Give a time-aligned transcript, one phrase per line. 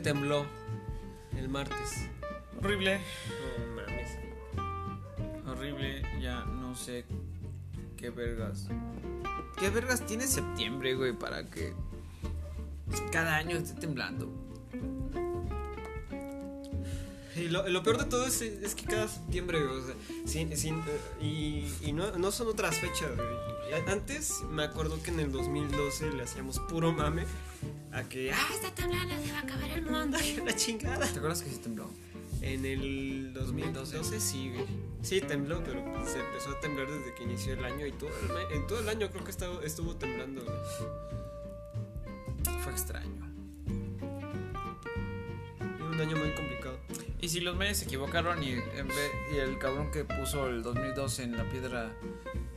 [0.00, 0.46] tembló
[1.36, 2.08] el martes.
[2.58, 3.00] Horrible.
[3.58, 5.46] No mames.
[5.46, 6.02] Horrible.
[6.20, 7.04] Ya no sé
[7.96, 8.68] qué vergas.
[9.58, 11.74] ¿Qué vergas tiene septiembre, güey, para que
[13.12, 14.28] cada año esté temblando?
[17.36, 19.94] Y lo, lo peor de todo es, es que cada septiembre, o sea,
[20.26, 20.82] sin, sin,
[21.20, 23.10] y, y no, no son otras fechas,
[23.86, 27.24] Antes me acuerdo que en el 2012 le hacíamos puro mame
[27.92, 31.06] a que, ah, está temblando, se va a acabar el mundo, la chingada.
[31.06, 31.88] ¿Te acuerdas que sí tembló?
[32.42, 34.66] En el 2012 sí, güey.
[35.02, 38.56] Sí, tembló, pero se empezó a temblar desde que inició el año y todo el,
[38.56, 40.56] en todo el año creo que estaba, estuvo temblando, güey.
[42.62, 43.30] Fue extraño.
[45.58, 46.78] Y un año muy complicado.
[47.22, 50.62] Y si los medios se equivocaron y, en vez- y el cabrón que puso el
[50.62, 51.92] 2012 en la piedra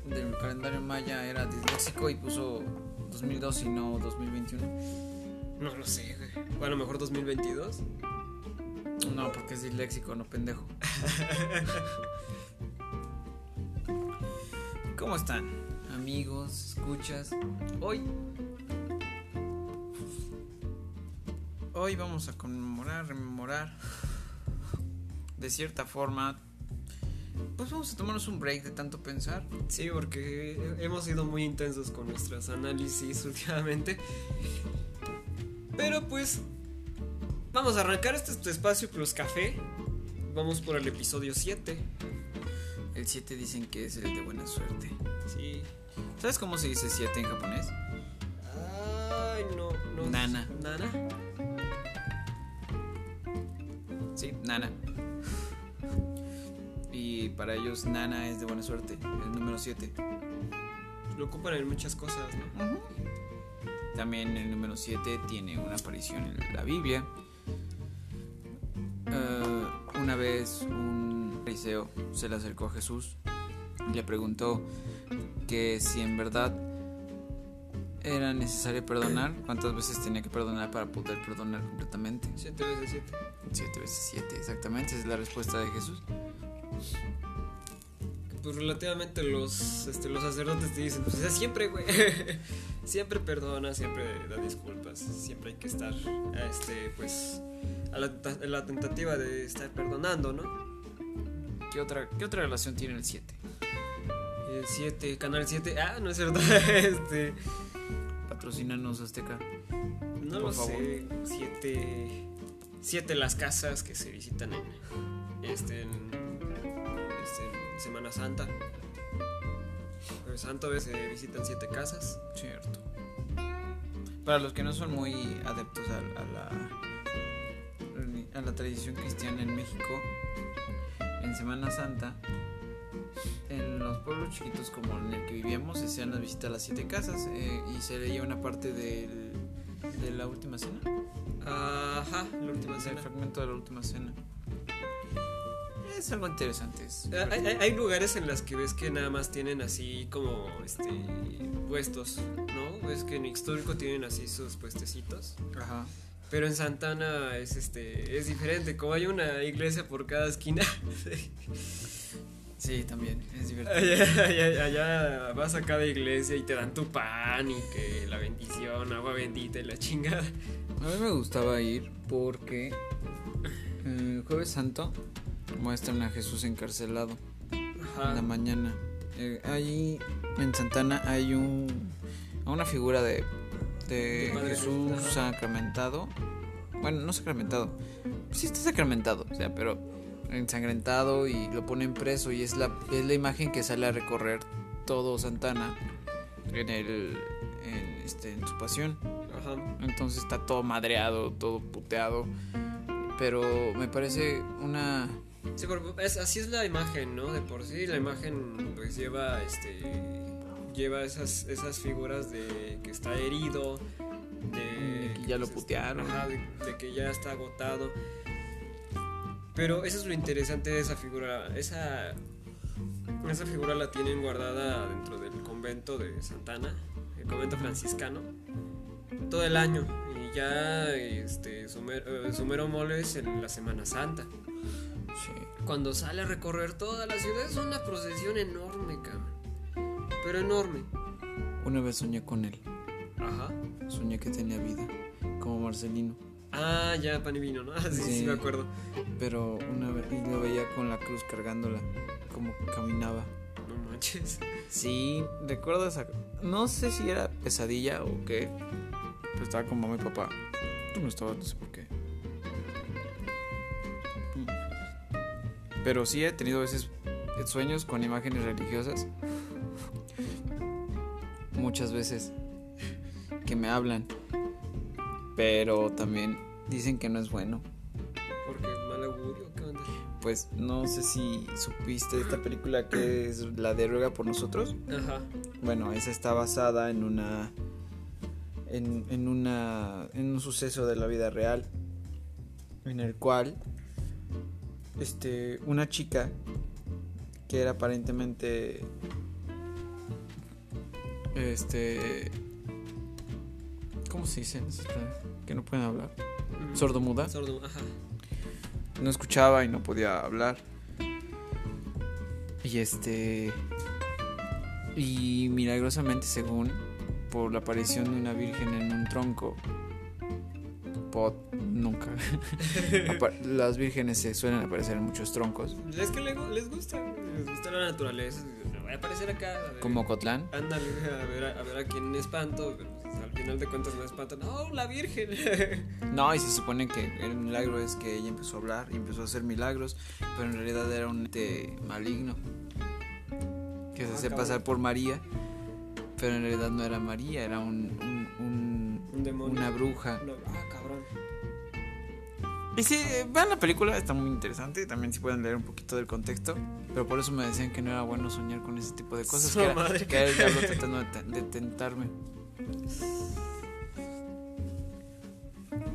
[0.07, 2.63] del calendario maya era disléxico y puso
[3.11, 4.65] 2012 y no 2021.
[5.59, 6.29] No lo sé, güey.
[6.61, 7.81] A lo mejor 2022.
[9.15, 10.65] No, porque es disléxico, no pendejo.
[14.97, 15.49] ¿Cómo están,
[15.93, 16.75] amigos?
[16.77, 17.31] ¿Escuchas?
[17.81, 18.01] Hoy.
[21.73, 23.75] Hoy vamos a conmemorar, rememorar.
[25.43, 26.39] De cierta forma.
[27.57, 29.43] Pues vamos a tomarnos un break de tanto pensar.
[29.67, 33.97] Sí, porque hemos sido muy intensos con nuestros análisis últimamente.
[35.75, 36.39] Pero pues,
[37.51, 39.57] vamos a arrancar este, este espacio Plus Café.
[40.33, 41.77] Vamos por el episodio 7.
[42.95, 44.91] El 7 dicen que es el de buena suerte.
[45.27, 45.61] Sí.
[46.21, 47.67] ¿Sabes cómo se dice 7 en japonés?
[49.11, 50.09] Ay, no, no.
[50.09, 50.47] Nana.
[50.61, 50.89] Nana.
[54.15, 54.71] Sí, Nana.
[57.05, 59.91] Y para ellos Nana es de buena suerte, el número 7.
[61.17, 62.79] Lo ocupan en muchas cosas, ¿no?
[63.93, 67.03] También el número 7 tiene una aparición en la Biblia.
[69.07, 69.65] Eh,
[70.01, 73.17] una vez un fariseo se le acercó a Jesús
[73.91, 74.61] y le preguntó
[75.45, 76.55] que si en verdad
[78.01, 82.29] era necesario perdonar, cuántas veces tenía que perdonar para poder perdonar completamente.
[82.37, 83.17] 7 veces 7.
[83.51, 86.01] 7 veces 7, exactamente, esa es la respuesta de Jesús.
[88.41, 91.85] Pues relativamente los, este, los sacerdotes te dicen, pues es siempre, güey.
[92.83, 95.93] siempre perdona, siempre da disculpas, siempre hay que estar,
[96.49, 97.41] este, pues,
[97.93, 100.43] a la, a la tentativa de estar perdonando, ¿no?
[101.71, 103.33] ¿Qué otra, qué otra relación tiene el 7?
[104.51, 106.39] Y el 7, Canal 7, ah, no es cierto,
[106.69, 107.33] este,
[108.29, 109.39] Patrocínanos Azteca.
[110.21, 110.71] no Por lo favor.
[110.71, 112.27] sé, 7,
[112.81, 114.63] 7 las casas que se visitan en,
[115.43, 116.32] este, en,
[117.23, 118.47] este, en Semana Santa.
[120.23, 122.19] Jueves Santo se visitan 7 casas.
[122.35, 122.69] Cierto.
[124.25, 125.13] Para los que no son muy
[125.45, 126.69] adeptos a, a la
[128.35, 129.85] a la tradición cristiana en México,
[131.21, 132.15] en Semana Santa,
[133.49, 136.63] en los pueblos chiquitos como en el que vivíamos, se hacían las visitas a las
[136.63, 139.33] siete casas eh, y se leía una parte del,
[140.01, 140.79] de la última cena,
[141.45, 143.01] Ajá, la última el cena.
[143.01, 144.13] fragmento de la última cena.
[146.03, 146.83] Es algo interesante.
[146.85, 150.05] es- Eh, Hay, hay- hay lugares en las que ves que nada más tienen así
[150.09, 150.89] como este
[151.69, 152.85] puestos, ¿no?
[152.87, 155.35] Ves que en histórico tienen así sus puestecitos.
[155.57, 155.85] Ajá.
[156.29, 160.63] Pero en Santana es este es diferente, como hay una iglesia por cada esquina.
[162.57, 163.75] Sí, también, es divertido.
[163.77, 168.17] allá, allá- allá vas a cada iglesia y te dan tu pan y que la
[168.17, 170.23] bendición, agua bendita y la chingada.
[170.81, 172.73] A mí me gustaba ir porque
[173.85, 174.93] el jueves santo
[175.59, 177.17] muestran a Jesús encarcelado
[177.51, 178.73] en la mañana.
[179.17, 179.99] Eh, ahí
[180.37, 181.91] en Santana hay un
[182.45, 183.23] una figura de,
[183.87, 186.07] de Jesús sacramentado.
[186.81, 187.69] Bueno, no sacramentado.
[188.31, 189.77] Sí está sacramentado, o sea, pero
[190.29, 194.39] ensangrentado y lo ponen preso y es la es la imagen que sale a recorrer
[194.85, 195.75] todo Santana
[196.51, 197.17] en el
[197.63, 198.97] en, este en su pasión.
[199.37, 199.55] Ajá.
[199.81, 202.25] Entonces está todo madreado, todo puteado.
[203.19, 205.07] Pero me parece una.
[205.55, 207.31] Sí, pero es- así es la imagen, ¿no?
[207.33, 209.79] De por sí la imagen pues lleva este
[210.73, 213.79] lleva esas esas figuras de que está herido,
[214.51, 216.07] de, De que ya lo pues, putearon.
[216.07, 217.91] de, de que ya está agotado.
[219.55, 222.13] Pero eso es lo interesante de esa figura, esa
[223.29, 226.73] esa figura la tienen guardada dentro del convento de Santana,
[227.19, 228.19] el convento franciscano,
[229.29, 229.85] todo el año
[230.15, 234.25] y ya este su, mer- eh, su mero mole es en la Semana Santa.
[235.15, 235.31] Sí.
[235.65, 240.07] Cuando sale a recorrer toda la ciudad es una procesión enorme, cabrón.
[240.25, 240.83] Pero enorme.
[241.65, 242.59] Una vez soñé con él.
[243.19, 243.49] Ajá.
[243.89, 244.87] Soñé que tenía vida.
[245.39, 246.15] Como Marcelino.
[246.51, 247.71] Ah, ya, pan y vino, ¿no?
[247.73, 248.25] Ah, sí, sí, Sí.
[248.25, 248.65] me acuerdo.
[249.19, 251.79] Pero una vez lo veía con la cruz cargándola,
[252.33, 253.23] como que caminaba.
[253.67, 254.39] No manches.
[254.69, 256.07] Sí, recuerdo esa.
[256.41, 258.49] No sé si era pesadilla o qué.
[259.33, 260.29] Pero estaba con mamá y papá.
[260.93, 261.82] Tú no estabas, no sé por qué.
[265.83, 266.89] Pero sí he tenido a veces
[267.45, 269.07] sueños con imágenes religiosas.
[271.53, 272.31] Muchas veces.
[273.45, 274.05] Que me hablan.
[275.35, 276.37] Pero también
[276.69, 277.61] dicen que no es bueno.
[278.47, 279.81] Porque mal augurio, ¿qué onda?
[280.21, 284.75] Pues no sé si supiste esta película que es la de Ruega por nosotros.
[284.87, 285.19] Ajá.
[285.61, 287.51] Bueno, esa está basada en una.
[288.67, 290.07] En, en una.
[290.13, 291.65] En un suceso de la vida real.
[292.85, 293.57] En el cual.
[294.99, 295.59] Este.
[295.65, 296.29] Una chica.
[297.47, 298.81] Que era aparentemente.
[301.35, 302.31] Este.
[304.09, 304.61] ¿Cómo se dice?
[305.45, 306.11] Que no pueden hablar.
[306.71, 306.75] Mm.
[306.75, 307.29] Sordomuda.
[307.29, 307.79] Sordo, ajá.
[309.01, 310.57] no escuchaba y no podía hablar.
[312.63, 313.51] Y este.
[314.95, 316.71] Y milagrosamente, según
[317.31, 319.55] por la aparición de una virgen en un tronco,
[321.13, 322.07] pot, nunca.
[323.45, 326.99] Las vírgenes se suelen aparecer en muchos troncos, Es que le- les gusta,
[327.37, 328.43] les gusta la naturaleza.
[328.81, 329.55] Voy a aparecer acá.
[329.55, 329.79] a ver.
[329.79, 330.45] como Cotlán.
[330.51, 330.83] Ándale,
[331.21, 332.75] a ver, a, ver a quién espanto.
[332.77, 334.39] pero, pues, al final de cuentas no espantan.
[334.43, 335.29] ¡Oh, la Virgen!
[336.13, 339.21] No, y se supone que el milagro es que ella empezó a hablar y empezó
[339.21, 339.97] a hacer milagros,
[340.37, 342.35] pero en realidad era un ente maligno
[343.95, 344.45] que se Ah, hacía cabrón.
[344.47, 345.19] pasar por María,
[346.19, 349.59] pero en realidad no era María, era un, un- un- Un demonio.
[349.59, 350.19] una bruja.
[350.25, 350.63] No, ah,
[352.75, 355.95] Y sí, eh, vean la película, está muy interesante, también si pueden leer un poquito
[355.95, 356.55] del contexto,
[356.87, 359.55] pero por eso me decían que no era bueno soñar con ese tipo de cosas,
[359.55, 359.75] que era,
[360.07, 361.03] que era el diablo tratando
[361.35, 362.07] de tentarme.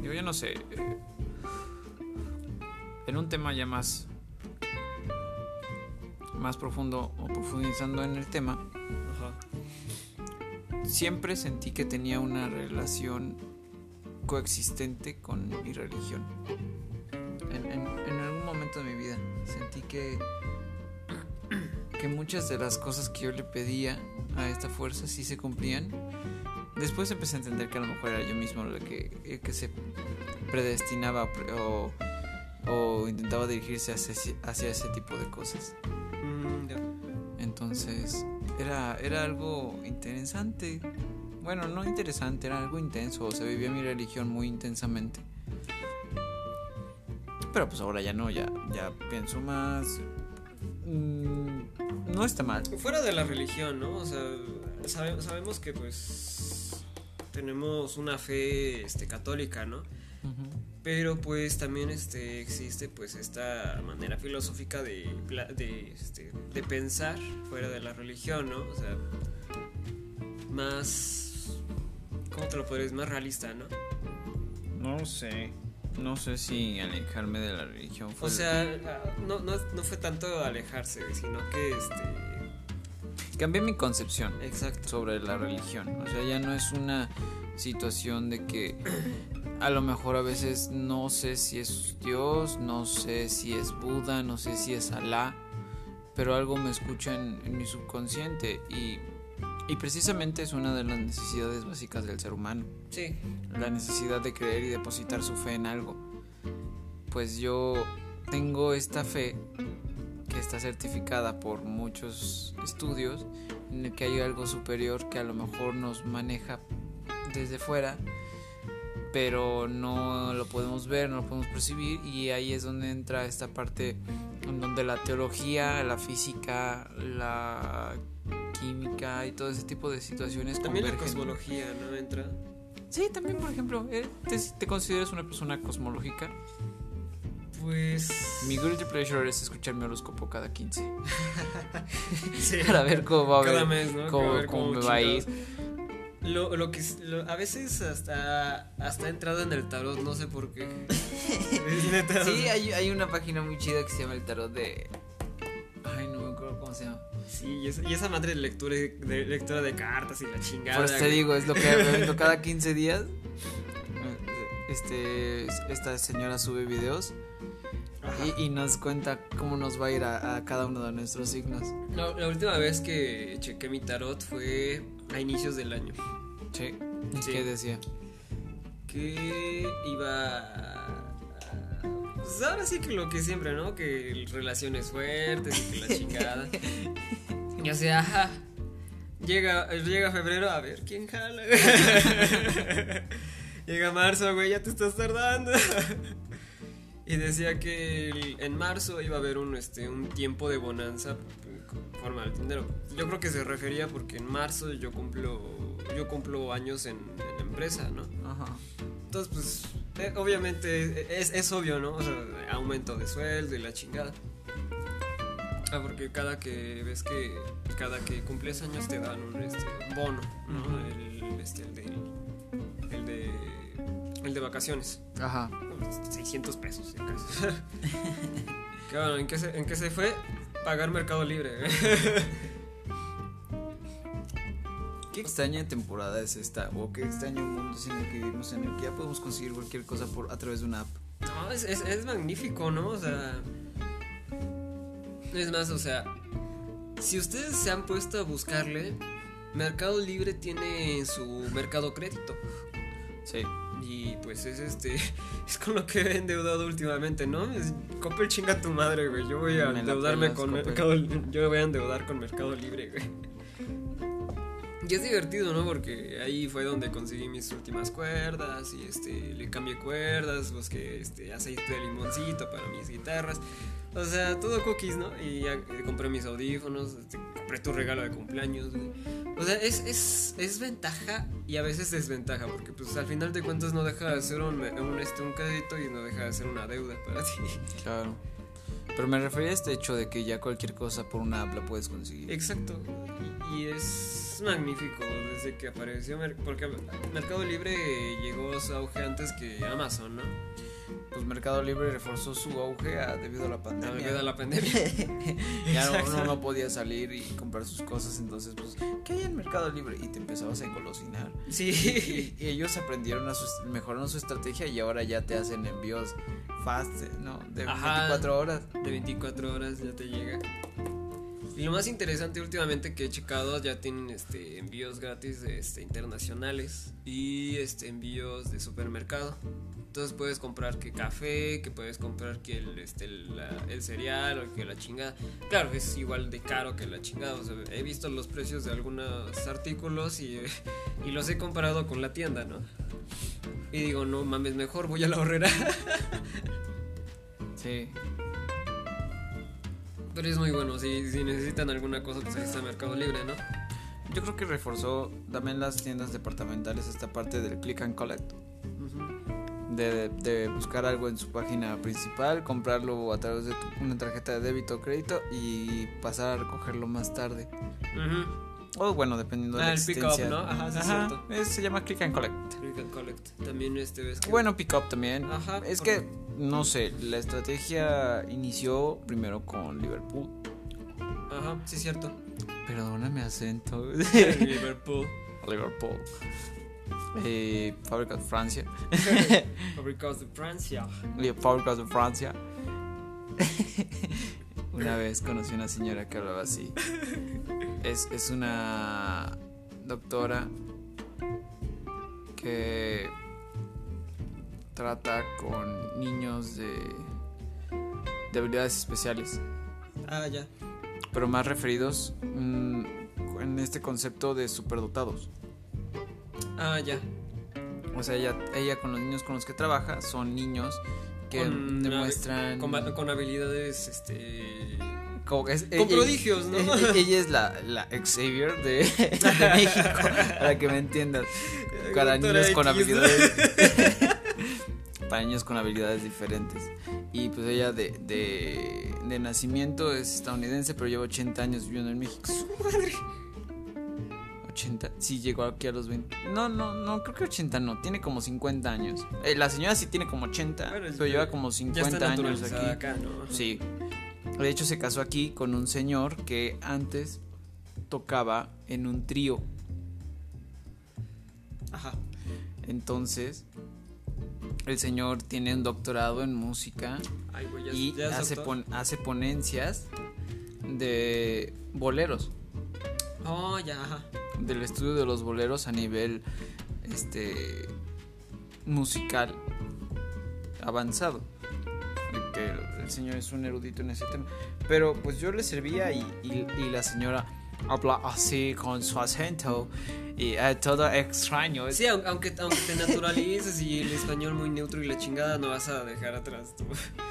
[0.00, 0.52] Digo, yo no sé.
[0.52, 0.96] eh,
[3.08, 4.06] en un tema ya más.
[6.34, 8.56] más profundo o profundizando en el tema,
[9.12, 9.34] Ajá.
[10.84, 13.36] siempre sentí que tenía una relación
[14.28, 16.22] coexistente con mi religión.
[17.50, 19.16] En, en- en algún momento de mi vida
[19.46, 20.18] sentí que,
[21.98, 23.98] que muchas de las cosas que yo le pedía
[24.36, 25.90] a esta fuerza sí se cumplían.
[26.76, 29.52] Después empecé a entender que a lo mejor era yo mismo el que, el que
[29.54, 29.70] se
[30.50, 31.90] predestinaba pre- o,
[32.70, 35.74] o intentaba dirigirse hacia, ese- hacia ese tipo de cosas.
[36.22, 36.68] Mm.
[37.40, 38.26] Entonces,
[38.58, 40.80] era, era algo interesante.
[41.48, 43.24] Bueno, no interesante, era algo intenso.
[43.24, 45.18] O sea, vivía mi religión muy intensamente.
[47.54, 49.98] Pero pues ahora ya no, ya, ya pienso más.
[50.84, 52.64] Mm, no está mal.
[52.76, 53.96] Fuera de la religión, ¿no?
[53.96, 54.20] O sea,
[54.84, 56.84] sabe- sabemos que pues
[57.32, 59.84] tenemos una fe este, católica, ¿no?
[60.82, 65.10] Pero pues también este, existe pues esta manera filosófica de,
[65.56, 67.18] de, este, de pensar
[67.48, 68.58] fuera de la religión, ¿no?
[68.68, 68.98] O sea,
[70.50, 71.24] más...
[72.30, 72.92] ¿Cómo te lo podrías?
[72.92, 73.66] Más realista, ¿no?
[74.78, 75.52] No sé.
[75.98, 78.28] No sé si alejarme de la religión fue.
[78.28, 83.36] O sea, ah, no, no, no fue tanto alejarse, sino que este...
[83.36, 84.32] cambié mi concepción.
[84.42, 84.88] Exacto.
[84.88, 85.88] sobre la religión.
[86.00, 87.08] O sea, ya no es una
[87.56, 88.76] situación de que
[89.60, 94.22] a lo mejor a veces no sé si es Dios, no sé si es Buda,
[94.22, 95.34] no sé si es Alá,
[96.14, 98.98] pero algo me escucha en, en mi subconsciente y,
[99.68, 103.16] y precisamente es una de las necesidades básicas del ser humano, Sí.
[103.58, 105.94] la necesidad de creer y depositar su fe en algo.
[107.10, 107.74] Pues yo
[108.30, 109.36] tengo esta fe
[110.28, 113.26] que está certificada por muchos estudios
[113.70, 116.60] en el que hay algo superior que a lo mejor nos maneja
[117.34, 117.96] desde fuera
[119.12, 123.48] pero no lo podemos ver, no lo podemos percibir y ahí es donde entra esta
[123.48, 123.96] parte
[124.42, 127.94] en donde la teología, la física, la
[128.60, 131.14] química y todo ese tipo de situaciones También la convergen.
[131.16, 131.94] cosmología, ¿no?
[131.96, 132.30] Entra.
[132.90, 134.06] Sí, también por ejemplo, ¿eh?
[134.28, 136.30] ¿te, te consideras una persona cosmológica?
[137.60, 138.08] Pues...
[138.46, 140.88] Mi guilty pleasure es escuchar mi horóscopo cada 15
[142.38, 142.58] Sí.
[142.66, 144.08] para ver cómo va a Cada ver, mes, ¿no?
[144.10, 145.24] cómo, ver cómo cómo me va a ir.
[146.22, 150.26] Lo, lo que lo- a veces hasta hasta he entrado en el tarot, no sé
[150.28, 150.68] por qué.
[152.24, 154.88] Sí, hay, hay una página muy chida que se llama el tarot de...
[155.84, 157.00] Ay, no me acuerdo cómo se llama.
[157.28, 160.76] Sí, y, esa, y esa madre de lectura de lectura de cartas y la chingada.
[160.78, 163.02] Por eso te digo, es lo que avento cada 15 días.
[164.68, 167.14] Este, esta señora sube videos
[168.36, 171.30] y, y nos cuenta cómo nos va a ir a, a cada uno de nuestros
[171.30, 171.62] signos.
[171.94, 174.82] La, la última vez que chequé mi tarot fue
[175.14, 175.94] a inicios del año.
[176.52, 176.74] Sí.
[177.18, 177.32] ¿Y Sí.
[177.32, 177.78] ¿Qué decía?
[178.86, 181.14] que iba a-
[182.16, 183.74] Pues ahora sí que lo que siempre, ¿no?
[183.74, 186.48] Que relaciones fuertes y que la chingada.
[187.62, 188.30] Y o sea, ajá.
[189.24, 191.42] Llega, llega febrero, a ver quién jala.
[193.66, 195.50] llega marzo, güey, ya te estás tardando.
[197.06, 201.16] y decía que el- en marzo iba a haber un, este, un tiempo de bonanza
[202.00, 202.66] forma del dinero.
[202.96, 207.36] Yo creo que se refería porque en marzo yo cumplo, yo cumplo años en, en
[207.36, 208.02] la empresa, ¿no?
[208.30, 208.46] Ajá.
[209.06, 209.62] Entonces, pues,
[210.06, 211.94] eh, obviamente es, es obvio, ¿no?
[211.96, 212.14] O sea,
[212.52, 214.12] aumento de sueldo y la chingada.
[215.70, 217.34] Ah, porque cada que ves que
[217.78, 219.58] cada que cumples años te dan un este,
[219.94, 220.60] bono, ¿no?
[220.60, 220.76] Ujú.
[220.86, 221.84] El, este, el, de,
[222.90, 223.30] el de
[224.24, 225.00] el de vacaciones.
[225.20, 225.50] Ajá.
[226.10, 227.26] 600 pesos en caso.
[228.90, 230.14] que bueno, ¿en qué, se, ¿en qué se fue?
[230.64, 231.50] Pagar Mercado Libre.
[235.12, 236.70] ¿Qué extraña temporada es esta?
[236.76, 239.52] ¿O qué extraño mundo es en el que vivimos en el que ya podemos conseguir
[239.52, 240.88] cualquier cosa por, a través de una app?
[241.20, 242.88] No, es, es, es magnífico, ¿no?
[242.88, 243.40] O sea.
[245.34, 246.04] Es más, o sea.
[247.00, 248.94] Si ustedes se han puesto a buscarle,
[249.54, 252.36] Mercado Libre tiene su mercado crédito.
[253.24, 253.42] Sí.
[253.82, 254.96] Y pues es este.
[255.48, 257.50] Es con lo que he endeudado últimamente, ¿no?
[257.52, 259.26] Es, Coppel chinga tu madre, güey.
[259.28, 260.66] Yo voy a Me endeudarme con Coppel.
[260.66, 263.28] Mercado Yo me voy a endeudar con Mercado Libre, güey.
[264.88, 265.64] Y es divertido, ¿no?
[265.64, 271.34] Porque ahí fue donde conseguí mis últimas cuerdas y este le cambié cuerdas, busqué este
[271.34, 273.38] aceite de limoncito para mis guitarras.
[273.94, 275.10] O sea, todo cookies, ¿no?
[275.20, 278.92] Y ya eh, compré mis audífonos, este, compré tu regalo de cumpleaños, güey.
[279.38, 283.42] O sea, es, es, es ventaja y a veces desventaja, porque pues al final de
[283.42, 286.46] cuentas no deja de ser un, un, este, un crédito y no deja de ser
[286.46, 287.30] una deuda para ti.
[287.82, 288.14] Claro.
[288.88, 291.64] Pero me refería a este hecho de que ya cualquier cosa por una app la
[291.64, 292.30] puedes conseguir.
[292.30, 292.80] Exacto.
[293.52, 296.68] Y, y es magnífico desde que apareció, porque
[297.12, 297.76] Mercado Libre
[298.22, 300.22] llegó a su auge antes que Amazon, ¿no?
[301.12, 303.96] Pues Mercado Libre reforzó su auge a- debido a la pandemia.
[303.96, 304.72] Debido a la pandemia.
[305.72, 309.36] ya no, uno no podía salir y comprar sus cosas, entonces pues, ¿qué hay en
[309.36, 309.96] Mercado Libre?
[310.02, 311.30] Y te empezabas a engolosinar.
[311.48, 312.34] Sí.
[312.38, 316.14] Y, y ellos aprendieron a su, mejoraron su estrategia y ahora ya te hacen envíos
[316.64, 317.38] fast, ¿no?
[317.50, 317.98] De Ajá.
[318.08, 318.62] 24 horas.
[318.72, 320.38] De 24 horas ya te llega.
[321.56, 325.82] Y lo más interesante últimamente que he checado ya tienen este envíos gratis de este
[325.82, 329.36] internacionales y este envíos de supermercado.
[329.88, 334.54] Entonces puedes comprar que café, que puedes comprar que el este la- el cereal o
[334.54, 335.16] que la chingada.
[335.50, 337.34] Claro, es igual de caro que la chingada.
[337.34, 340.40] O sea, he visto los precios de algunos artículos y,
[341.06, 342.58] y los he comparado con la tienda, ¿no?
[343.72, 345.48] Y digo, no mames, mejor voy a la horrera.
[347.56, 347.90] Sí.
[350.14, 353.34] Pero es muy bueno, si, si necesitan alguna cosa, pues ahí está Mercado Libre, ¿no?
[354.14, 358.32] Yo creo que reforzó también las tiendas departamentales esta parte del click and collect.
[359.78, 364.32] De, de buscar algo en su página principal, comprarlo a través de tu- una tarjeta
[364.32, 367.48] de débito o crédito y pasar a recogerlo más tarde.
[368.76, 370.28] O bueno, dependiendo de la Ah, el pick up.
[370.28, 370.38] ¿no?
[370.38, 371.22] Ajá, sí, es cierto.
[371.30, 372.54] es- se llama click and collect.
[372.60, 373.28] Click and collect.
[373.44, 374.30] También este ves que.
[374.30, 375.24] Bueno, pick up también.
[375.24, 376.06] Ajá, es que,
[376.36, 380.28] no sé, la estrategia inició primero con Liverpool.
[381.30, 382.10] Ajá, sí, es cierto.
[382.66, 383.84] Perdóname acento.
[384.40, 385.06] Liverpool.
[385.48, 385.98] Liverpool.
[387.24, 387.74] Eh,
[388.18, 388.64] de Francia.
[389.76, 390.86] Fabricados de Francia.
[391.34, 392.34] Fábricas de Francia.
[394.72, 396.72] una vez conocí una señora que hablaba así.
[397.84, 399.36] Es, es una
[399.86, 400.48] doctora
[402.36, 403.08] que
[404.74, 406.70] trata con niños de,
[408.32, 409.40] de habilidades especiales,
[410.06, 410.46] Ah, ya.
[411.12, 412.84] pero más referidos mm,
[413.40, 415.30] en este concepto de superdotados.
[416.58, 416.98] Ah, ya.
[417.96, 420.74] O sea, ella, ella con los niños con los que trabaja son niños
[421.30, 424.78] que Con- demuestran Con, con habilidades, este.
[425.26, 426.58] como es- Con ella- prodigios, ¿no?
[426.58, 429.88] ella, ella es la, la Xavier de, de México,
[430.38, 431.24] para que me entiendas.
[431.94, 433.32] Para niños con habilidades.
[435.10, 436.62] para niños con habilidades diferentes.
[437.12, 441.98] Y pues ella de, de, de nacimiento es estadounidense, pero lleva 80 años viviendo en
[441.98, 442.30] México.
[444.58, 446.16] 80, sí, llegó aquí a los 20.
[446.34, 449.06] No, no, no, creo que 80 no, tiene como 50 años.
[449.24, 452.12] Eh, la señora sí tiene como 80, Bueno, pero ya- lleva como Ya 50 está
[452.12, 452.66] años aquí.
[452.66, 453.10] acá, ¿no?
[453.32, 453.58] Sí.
[454.38, 457.20] De hecho, se casó aquí con un señor que antes
[457.88, 459.40] tocaba en un trío.
[461.72, 461.92] Ajá.
[462.66, 463.44] Entonces,
[464.66, 466.98] el señor tiene un doctorado en música
[467.32, 469.86] Ay, güey, ya, y ya hace, pon- hace ponencias
[470.66, 472.30] de boleros,
[473.30, 474.02] Oh, ya, ajá.
[474.40, 476.22] Del estudio de los boleros a nivel
[476.92, 477.66] este
[478.66, 479.34] musical
[480.62, 481.20] avanzado.
[482.34, 482.50] Que
[482.82, 484.24] el, señor es un erudito en ese tema.
[484.68, 487.26] Pero pues yo le servía y, y- y la señora
[487.68, 489.68] habla así con su acento
[490.16, 491.70] y eh, todo extraño.
[491.70, 495.48] Sí, aun- aunque, aunque te naturalices y el español muy neutro y la chingada no
[495.50, 496.64] vas a dejar atrás tú.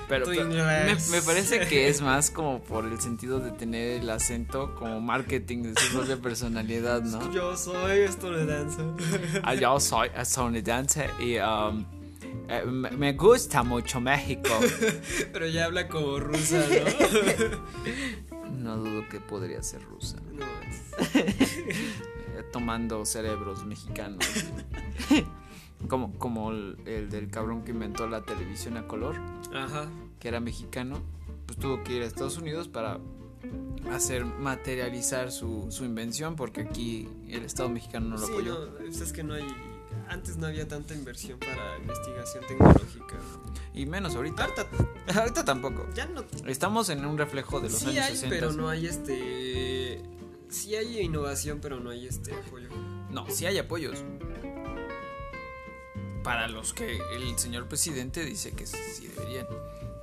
[0.10, 1.10] Pero, tu pero me, inglés.
[1.10, 5.64] me parece que es más como por el sentido de tener el acento como marketing
[5.64, 7.32] de su propia personalidad, ¿no?
[7.32, 8.82] Yo soy estadounidense.
[9.44, 11.86] Ah, Yo soy estadounidense y um,
[12.50, 14.50] eh, me me gusta mucho México.
[15.32, 17.58] Pero ya habla como rusa, ¿no?
[18.52, 20.18] No dudo que podría ser rusa.
[20.34, 20.46] No,
[21.16, 24.26] eh, tomando cerebros mexicanos.
[25.88, 29.16] como como el, el del cabrón que inventó la televisión a color,
[29.54, 29.90] Ajá.
[30.20, 31.00] que era mexicano,
[31.46, 33.00] pues tuvo que ir a Estados Unidos para
[33.92, 38.66] hacer materializar su, su invención porque aquí el Estado mexicano no lo sí, apoyó.
[38.66, 39.46] no, pues es que no hay.
[40.10, 43.16] Antes no había tanta inversión para investigación tecnológica.
[43.74, 44.44] Y menos ahorita.
[44.46, 44.68] Ahorita
[45.20, 45.86] ahorita tampoco.
[45.94, 46.24] ya no.
[46.46, 48.30] Estamos en un reflejo de los Sí años hay, 60.
[48.36, 50.02] pero no hay este.
[50.50, 52.70] Sí hay innovación, pero no hay este apoyo.
[53.12, 54.04] No, sí hay apoyos.
[56.24, 59.48] Para los que el señor presidente dice que sí deberían.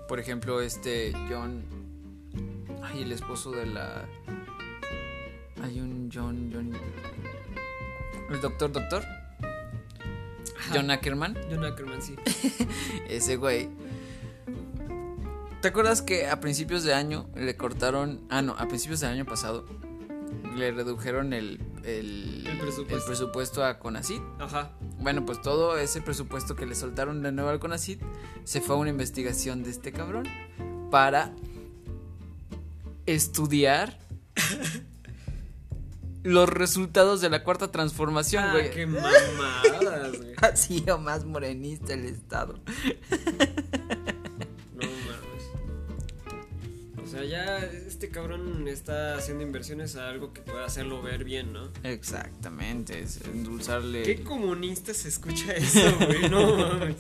[0.09, 1.65] Por ejemplo, este John.
[2.83, 4.07] Ay, el esposo de la.
[5.63, 6.51] Hay un John.
[6.53, 6.73] John.
[8.31, 9.05] El doctor, doctor.
[10.73, 11.37] John Ackerman.
[11.51, 12.17] John Ackerman, sí.
[13.09, 13.69] Ese güey.
[15.61, 18.21] ¿Te acuerdas que a principios de año le cortaron.
[18.29, 19.65] Ah, no, a principios del año pasado.
[20.57, 21.61] Le redujeron el.
[21.85, 22.97] El, El presupuesto.
[22.97, 24.23] el presupuesto a Conacit.
[24.39, 24.71] Ajá.
[25.01, 28.01] Bueno, pues todo ese presupuesto que le soltaron de nuevo al CONACIT
[28.45, 30.25] se fue a una investigación de este cabrón
[30.91, 31.33] para
[33.07, 33.99] estudiar
[36.25, 38.71] los resultados de la cuarta transformación, Ah, güey.
[38.73, 40.33] qué mamadas, güey.
[40.43, 42.59] Así o más morenista el estado.
[44.75, 45.45] No mames.
[47.05, 51.53] O sea, ya este cabrón está haciendo inversiones a algo que pueda hacerlo ver bien,
[51.53, 51.71] ¿no?
[51.85, 54.03] Exactamente, es endulzarle.
[54.03, 56.29] ¿Qué comunista se escucha eso, güey?
[56.29, 56.97] No mames.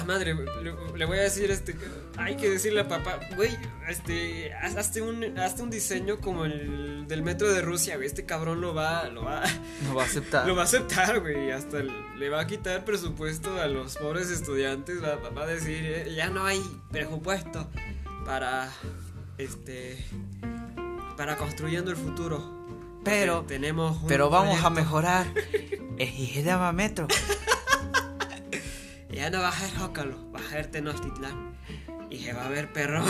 [0.00, 1.74] Puta madre, le, le voy a decir este.
[2.16, 3.56] Hay que decirle a papá, güey,
[3.88, 4.52] este.
[4.54, 8.06] haz- Hazte un, hazte un diseño como el del metro de Rusia, güey.
[8.06, 9.08] Este cabrón lo va.
[9.08, 9.42] Lo va.
[9.84, 10.46] No va a aceptar.
[10.48, 11.50] Lo va a aceptar, güey.
[11.50, 15.02] Hasta le va a quitar presupuesto a los pobres estudiantes.
[15.02, 17.68] Va, va a decir, eh, ya no hay presupuesto
[18.24, 18.70] para.
[19.38, 20.04] Este.
[21.16, 22.54] Para construyendo el futuro.
[23.04, 24.02] Pero- tenemos.
[24.02, 25.26] un Pero vamos a mejorar
[25.98, 27.06] el sistema metro.
[29.16, 31.56] Ya no va a ser Jócalo, va a ser Tenochtitlán.
[32.10, 33.02] Y se va a ver perro.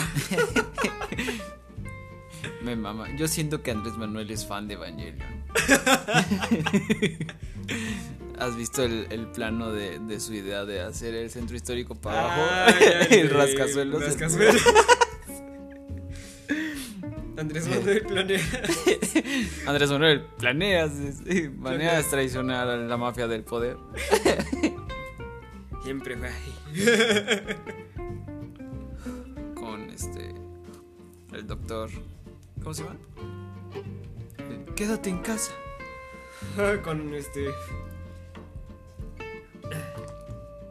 [2.63, 3.09] Me mama.
[3.19, 5.45] Yo siento que Andrés Manuel es fan de Evangelion.
[8.39, 12.23] ¿Has visto el, el plano de, de su idea de hacer el centro histórico para
[12.23, 12.43] abajo?
[12.67, 14.05] Ay, el rascazuelos.
[14.05, 14.63] rascazuelos.
[17.37, 18.41] Andrés Manuel planea.
[19.67, 20.93] Andrés Manuel, planeas,
[21.29, 23.77] sí, planeas traicionar a la mafia del poder.
[25.87, 26.53] Siempre fue así.
[29.55, 30.35] Con este.
[31.33, 31.89] El doctor.
[32.61, 32.97] ¿Cómo se llama?
[34.37, 35.53] El, Quédate en casa.
[36.83, 37.51] Con este.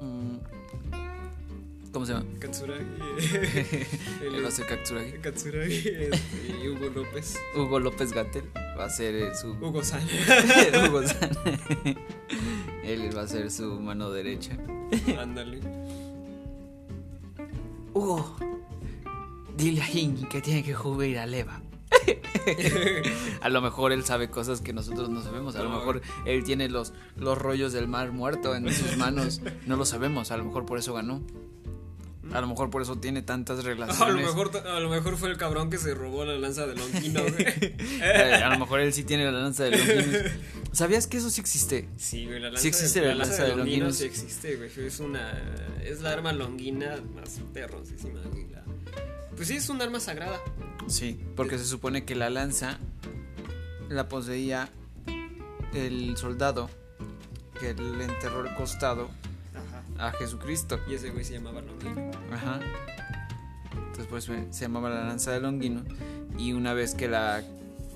[0.01, 0.35] Mm,
[1.93, 2.25] ¿Cómo se llama?
[2.37, 2.83] Katsuragi.
[4.21, 5.13] Él va a ser Katsuragi.
[5.19, 7.39] Katsuragi este, y Hugo López.
[7.55, 9.51] Hugo López Gatel va a ser eh, su.
[9.61, 10.03] Hugo San.
[10.89, 11.31] Hugo San.
[12.85, 14.57] Él va a ser su mano derecha.
[15.19, 15.59] Ándale.
[17.93, 18.35] Hugo,
[19.57, 21.61] dile a Hingy que tiene que jugar a Leva.
[23.41, 25.55] a lo mejor él sabe cosas que nosotros no sabemos.
[25.55, 29.41] A lo mejor él tiene los, los rollos del mar muerto en sus manos.
[29.65, 30.31] No lo sabemos.
[30.31, 31.21] A lo mejor por eso ganó.
[32.33, 34.01] A lo mejor por eso tiene tantas relaciones.
[34.01, 36.75] A lo, mejor, a lo mejor fue el cabrón que se robó la lanza de
[36.75, 37.35] Lonquino, güey.
[38.01, 40.31] Eh, a lo mejor él sí tiene la lanza de Longinus.
[40.71, 41.87] ¿Sabías que eso sí existe?
[41.97, 43.97] Sí, güey, la lanza, Sí existe de, la lanza de Longino Longinus.
[43.97, 44.69] Sí existe, güey.
[44.87, 45.33] Es una.
[45.83, 48.47] Es la arma longuina más perrosísima, güey.
[48.49, 48.63] la-
[49.35, 50.39] Pues sí, es un arma sagrada.
[50.87, 52.79] Sí, porque se supone que la lanza
[53.89, 54.69] la poseía
[55.73, 56.69] el soldado
[57.59, 59.09] que le enterró el costado.
[59.97, 60.79] A Jesucristo.
[60.89, 62.11] Y ese güey se llamaba Longino.
[62.31, 62.59] Ajá.
[63.73, 65.83] Entonces pues se se llamaba la lanza de Longino
[66.37, 67.43] y una vez que la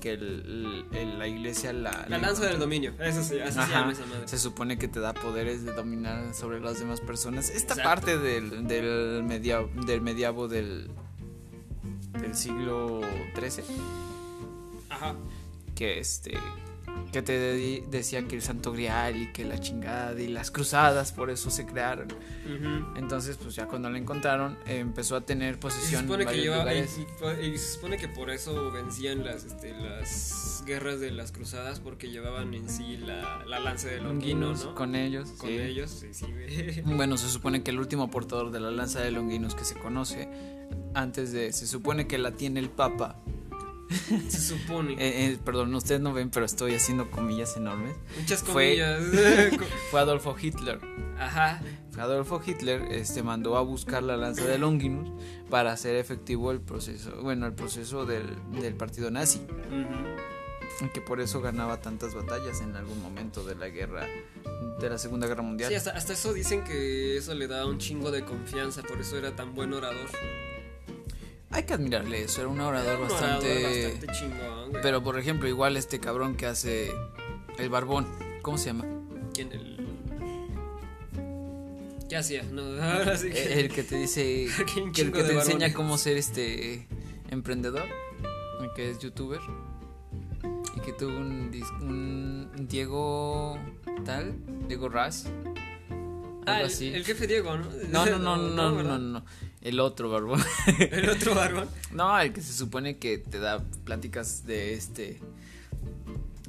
[0.00, 2.94] que el- el- la iglesia la La lanza del dominio.
[2.98, 3.80] Eso sí, así se Ajá.
[3.80, 4.26] llama esa madre.
[4.28, 7.50] se supone que te da poderes de dominar sobre las demás personas.
[7.50, 7.82] Esta Exacto.
[7.82, 10.90] parte del, del, media- del mediavo del,
[12.18, 13.02] del siglo
[13.38, 13.62] XIII,
[14.88, 15.16] Ajá.
[15.74, 16.32] que este
[17.12, 21.12] que te de- decía que el Santo Grial y que la chingada y las cruzadas
[21.12, 22.08] por eso se crearon.
[22.96, 26.44] Entonces, pues ya cuando la encontraron, eh, empezó a tener se posesión en que varios
[26.44, 26.98] lleva- lugares.
[26.98, 31.80] y- y se supone que por eso vencían las este, las guerras de las cruzadas
[31.80, 34.74] porque llevaban en sí la, la lanza de Longinos ¿no?
[34.74, 35.30] con ellos.
[35.38, 35.58] Con sí.
[35.58, 36.82] ellos, sí, sí, güey.
[36.96, 40.28] Bueno, se supone que el último portador de la lanza de Longinos que se conoce,
[40.94, 43.16] antes de, se supone que la tiene el Papa.
[44.28, 44.92] Se supone.
[44.98, 47.94] Eh, eh, perdón, ustedes no ven, pero estoy haciendo comillas enormes.
[48.18, 49.60] Muchas fue- comillas.
[49.90, 50.78] Fue Adolfo Hitler.
[51.18, 51.60] Ajá.
[51.98, 55.10] Adolfo Hitler este, mandó a buscar la lanza de Longinus
[55.50, 58.24] para hacer efectivo el proceso, bueno, el proceso del,
[58.60, 60.86] del partido nazi, Ujú.
[60.86, 64.06] y que por eso ganaba tantas batallas en algún momento de la guerra,
[64.80, 65.68] de la Segunda Guerra Mundial.
[65.68, 69.18] Sí, hasta, hasta eso dicen que eso le da un chingo de confianza, por eso
[69.18, 70.08] era tan buen orador.
[71.52, 73.64] Hay que admirarle eso, era un orador Era un bastante...
[73.66, 74.82] orador bastante chingón, güey.
[74.82, 76.92] Pero por ejemplo, igual este cabrón que hace
[77.58, 78.06] el barbón,
[78.42, 78.84] ¿cómo se llama?
[79.34, 79.76] ¿Quién el.?
[82.08, 82.42] ¿Qué hacía?
[82.44, 83.42] No, ahora sí que.
[83.42, 84.50] Eh, El que te dice, el
[85.12, 85.74] que te enseña barbones.
[85.74, 86.86] cómo ser este
[87.30, 87.86] emprendedor,
[88.62, 89.40] el que es youtuber
[90.76, 91.50] y que tuvo un,
[91.82, 93.58] un Diego
[94.04, 94.34] tal,
[94.68, 95.54] Diego Raz, algo
[96.46, 96.88] Ah, el, así.
[96.92, 97.66] el jefe Diego, ¿no?
[97.90, 98.98] No, no, no, no, no, no, ¿verdad?
[98.98, 99.24] no,
[99.62, 100.42] el otro barbón.
[100.78, 101.68] El otro barbón.
[101.92, 105.20] No, el que se supone que te da pláticas de este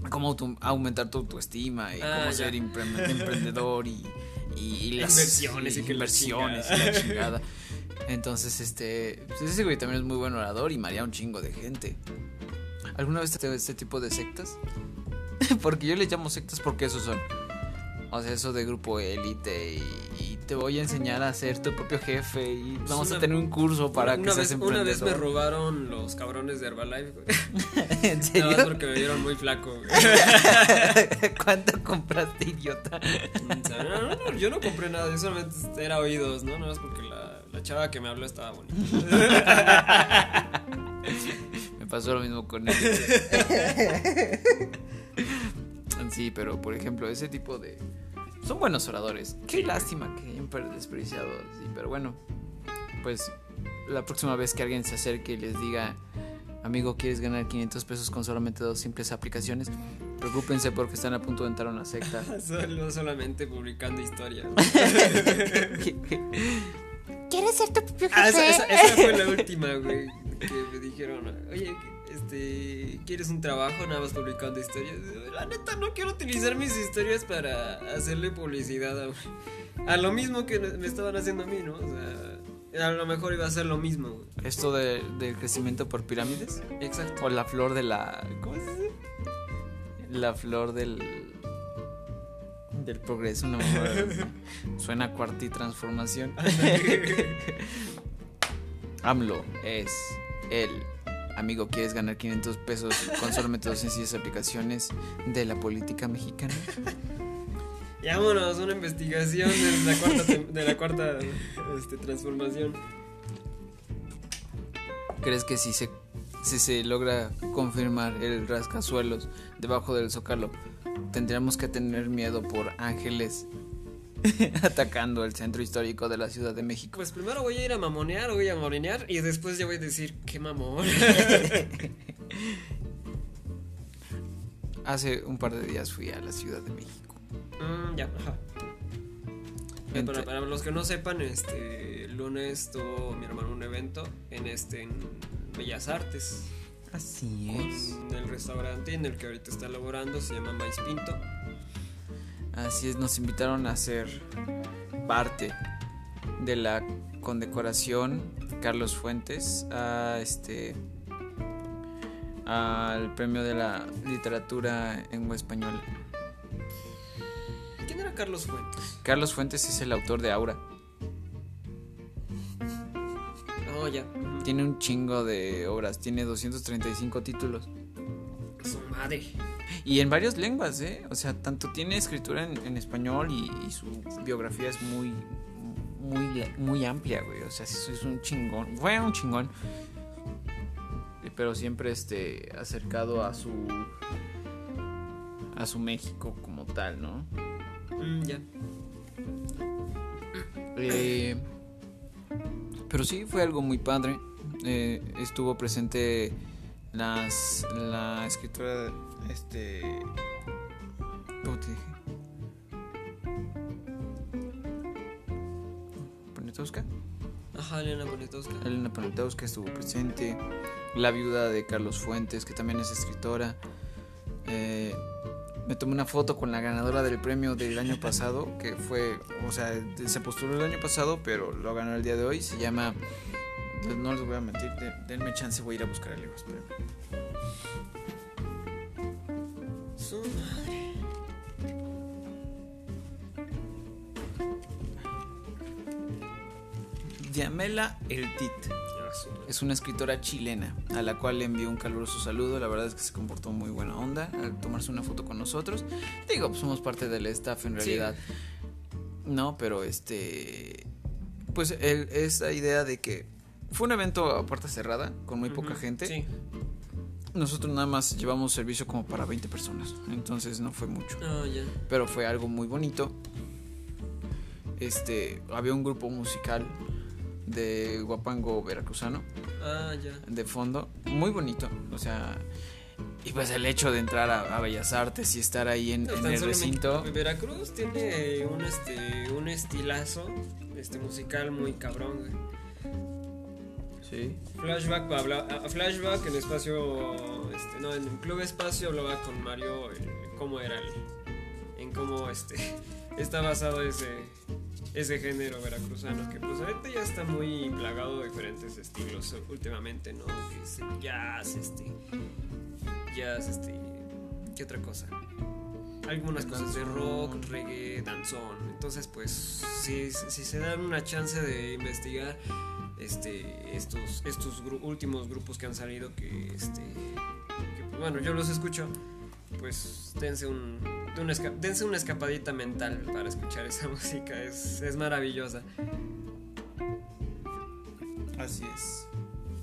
[0.09, 2.33] cómo aumentar tu autoestima y Ah, cómo ya.
[2.33, 4.03] ser empre- emprendedor y,
[4.57, 7.41] y, y las Inversiones y la inversiones y la chingada.
[8.07, 11.53] Entonces, este, pues ese güey también es muy buen orador y maría un chingo de
[11.53, 11.95] gente.
[12.95, 14.57] ¿Alguna vez te este tipo de sectas?
[15.61, 17.19] porque yo les llamo sectas porque esos son.
[18.09, 21.73] O sea, eso de grupo élite y, y te voy a enseñar a ser tu
[21.73, 25.01] propio jefe y vamos una- a tener un curso para que vez, seas Una vez
[25.01, 25.19] me emprendedor.
[25.21, 27.25] robaron los cabrones de Herbalife, güey.
[28.03, 28.51] ¿En Nada serio?
[28.57, 29.89] más porque me vieron muy flaco, güey.
[31.41, 32.97] ¿Cuánto compraste, idiota?
[32.97, 32.99] O
[33.65, 36.59] sea, no, no, no, yo no compré nada, yo solamente era oídos, ¿no?
[36.59, 38.75] Nada más porque la, la chava que me habló estaba bonita.
[41.79, 42.75] Me pasó lo mismo con él.
[46.11, 47.77] Sí, pero por ejemplo, ese tipo de.
[48.45, 49.37] Son buenos oradores.
[49.47, 49.63] Qué Sí.
[49.63, 51.27] lástima que hayan per- desperdiciado.
[51.59, 52.13] Sí, pero bueno,
[53.03, 53.31] pues
[53.87, 55.95] la próxima vez que alguien se acerque y les diga,
[56.63, 59.69] amigo, ¿quieres ganar 500 pesos con solamente dos simples aplicaciones?
[60.19, 62.23] Preocúpense porque están a punto de entrar a una secta.
[62.41, 64.47] Solo, solamente publicando historias.
[67.29, 68.49] ¿Quieres ser tu propio Ah, esa, jefe?
[68.51, 70.07] esa- esa fue la última, güey.
[70.39, 71.73] Que me dijeron, oye,
[72.13, 73.85] este, ¿quieres un trabajo?
[73.87, 74.95] Nada más publicando historias.
[75.33, 79.11] La neta, no quiero utilizar mis historias para hacerle publicidad a,
[79.91, 81.75] a lo mismo que me estaban haciendo a mí, ¿no?
[81.75, 81.79] O
[82.73, 84.27] sea, a lo mejor iba a ser lo mismo, güey.
[84.43, 86.61] Esto de- del crecimiento por pirámides.
[86.79, 87.25] Exacto.
[87.25, 88.25] O la flor de la.
[88.41, 88.91] ¿Cómo se dice?
[90.09, 91.01] La flor del.
[92.85, 93.59] Del progreso, no.
[94.77, 96.33] Suena a cuarti transformación.
[99.03, 99.91] AMLO es
[100.51, 100.69] el
[101.41, 101.67] amigo.
[101.67, 104.89] ¿Quieres ganar 500 pesos con solamente dos sencillas aplicaciones
[105.33, 106.53] de la política mexicana?
[108.01, 111.19] Y vámonos, una investigación de la cuarta, tem- de la cuarta
[111.77, 112.73] este, transformación.
[115.21, 115.89] ¿Crees que si se,
[116.43, 119.27] si se logra confirmar el rascazuelos
[119.59, 120.49] debajo del zócalo,
[121.11, 123.45] tendríamos que tener miedo por ángeles
[124.63, 126.97] atacando el centro histórico de la Ciudad de México?
[126.97, 129.79] Pues primero voy a ir a mamonear, voy a mamonear y después ya voy a
[129.79, 130.85] decir, qué mamón.
[134.85, 137.15] Hace un par de días fui a la Ciudad de México.
[137.59, 138.37] Mm, ya, ajá.
[140.05, 144.83] Para, para los que no sepan, este lunes tuvo mi hermano un evento en este
[144.83, 144.91] en
[145.57, 146.45] Bellas Artes,
[146.93, 151.17] Así en el restaurante en el que ahorita está elaborando, se llama Maíz Pinto.
[152.53, 154.21] Así es, nos invitaron a ser
[155.07, 155.53] parte
[156.43, 156.83] de la
[157.21, 158.21] condecoración
[158.61, 160.75] Carlos Fuentes a este
[162.45, 165.79] al premio de la literatura en español.
[167.87, 168.99] ¿Quién era Carlos Fuentes?
[169.03, 170.57] Carlos Fuentes es el autor de Aura.
[173.79, 174.05] Oh, ya.
[174.43, 177.69] Tiene un chingo de obras, tiene 235 títulos.
[178.63, 179.23] Su madre.
[179.85, 181.03] Y en varias lenguas, ¿eh?
[181.09, 183.87] O sea, tanto tiene escritura en, en español y, y su
[184.23, 185.13] biografía es muy,
[186.01, 187.41] muy, muy amplia, güey.
[187.43, 188.77] O sea, es, un chingón.
[188.77, 189.49] Fue un chingón.
[191.35, 193.51] Pero siempre este, acercado a su,
[195.55, 197.25] a su México como tal, ¿no?
[197.91, 198.39] Mm, ya.
[200.77, 201.35] Eh,
[202.89, 204.19] pero sí, fue algo muy padre.
[204.65, 206.33] Eh, estuvo presente
[206.93, 208.91] las, la escritora
[209.29, 209.81] este,
[211.43, 211.81] ¿Cómo te dije?
[216.35, 216.83] Poniatowska.
[217.57, 218.53] Ajá, Elena Poniatowska.
[218.65, 220.37] Elena Poniatowska estuvo presente.
[220.95, 223.55] La viuda de Carlos Fuentes, que también es escritora.
[224.47, 224.93] Eh,
[225.67, 229.51] me tomé una foto con la ganadora del premio del año pasado, que fue, o
[229.51, 229.71] sea,
[230.05, 232.41] se postuló el año pasado, pero lo ganó el día de hoy.
[232.41, 232.93] Se llama,
[233.97, 236.35] no les voy a mentir, de- denme chance, voy a ir a buscar el libro.
[236.35, 236.65] espérenme.
[239.97, 240.91] Su madre.
[247.33, 248.51] Yamela El Tit.
[249.47, 252.59] Es una escritora chilena a la cual le envió un caluroso saludo.
[252.59, 255.83] La verdad es que se comportó muy buena onda al tomarse una foto con nosotros.
[256.29, 257.77] Digo, pues somos parte del staff en Sí.
[257.77, 258.15] realidad.
[259.25, 260.85] No, pero este.
[261.53, 263.25] Pues el, esa idea de que
[263.71, 266.05] fue un evento a puerta cerrada, con muy poca gente.
[266.05, 266.25] Sí.
[267.33, 269.95] Nosotros nada más llevamos servicio como para 20 personas.
[270.09, 271.17] Entonces no fue mucho.
[271.23, 271.63] Ah, ya.
[271.89, 273.11] Pero fue algo muy bonito.
[274.79, 275.41] Este.
[275.51, 276.65] Había un grupo musical
[277.45, 279.23] de Guapango Veracruzano.
[279.63, 280.17] Ah, ya.
[280.27, 282.35] de fondo, muy bonito, o sea,
[283.23, 286.13] y pues el hecho de entrar a, a Bellas Artes y estar ahí en, No,
[286.13, 290.27] en tan el recinto, Veracruz tiene un este un estilazo
[290.75, 292.31] este musical muy cabrón, güey.
[294.11, 300.59] Sí, Flashback Flashback en espacio este no, en Club Espacio hablaba con Mario en cómo
[300.59, 300.93] era el
[301.79, 302.55] en cómo este
[303.17, 304.07] está basado ese
[304.93, 310.25] ese género veracruzano que pues ahorita ya está muy plagado de diferentes estilos últimamente, ¿no?
[310.99, 311.85] Jazz, este
[313.15, 313.73] jazz, este
[314.55, 315.07] ¿qué otra cosa?
[316.09, 318.57] Algunas cosas de rock, reggae, danzón.
[318.69, 322.37] Entonces, pues, si, si se dan una chance de investigar
[323.01, 328.33] este, estos, estos gru- últimos grupos que han salido, que, este, que, pues, bueno, yo
[328.33, 328.87] los escucho,
[329.59, 330.79] pues dense, un,
[331.15, 334.41] de una dense una escapadita mental para escuchar esa música.
[334.43, 335.61] Es, es maravillosa.
[338.39, 339.07] así es.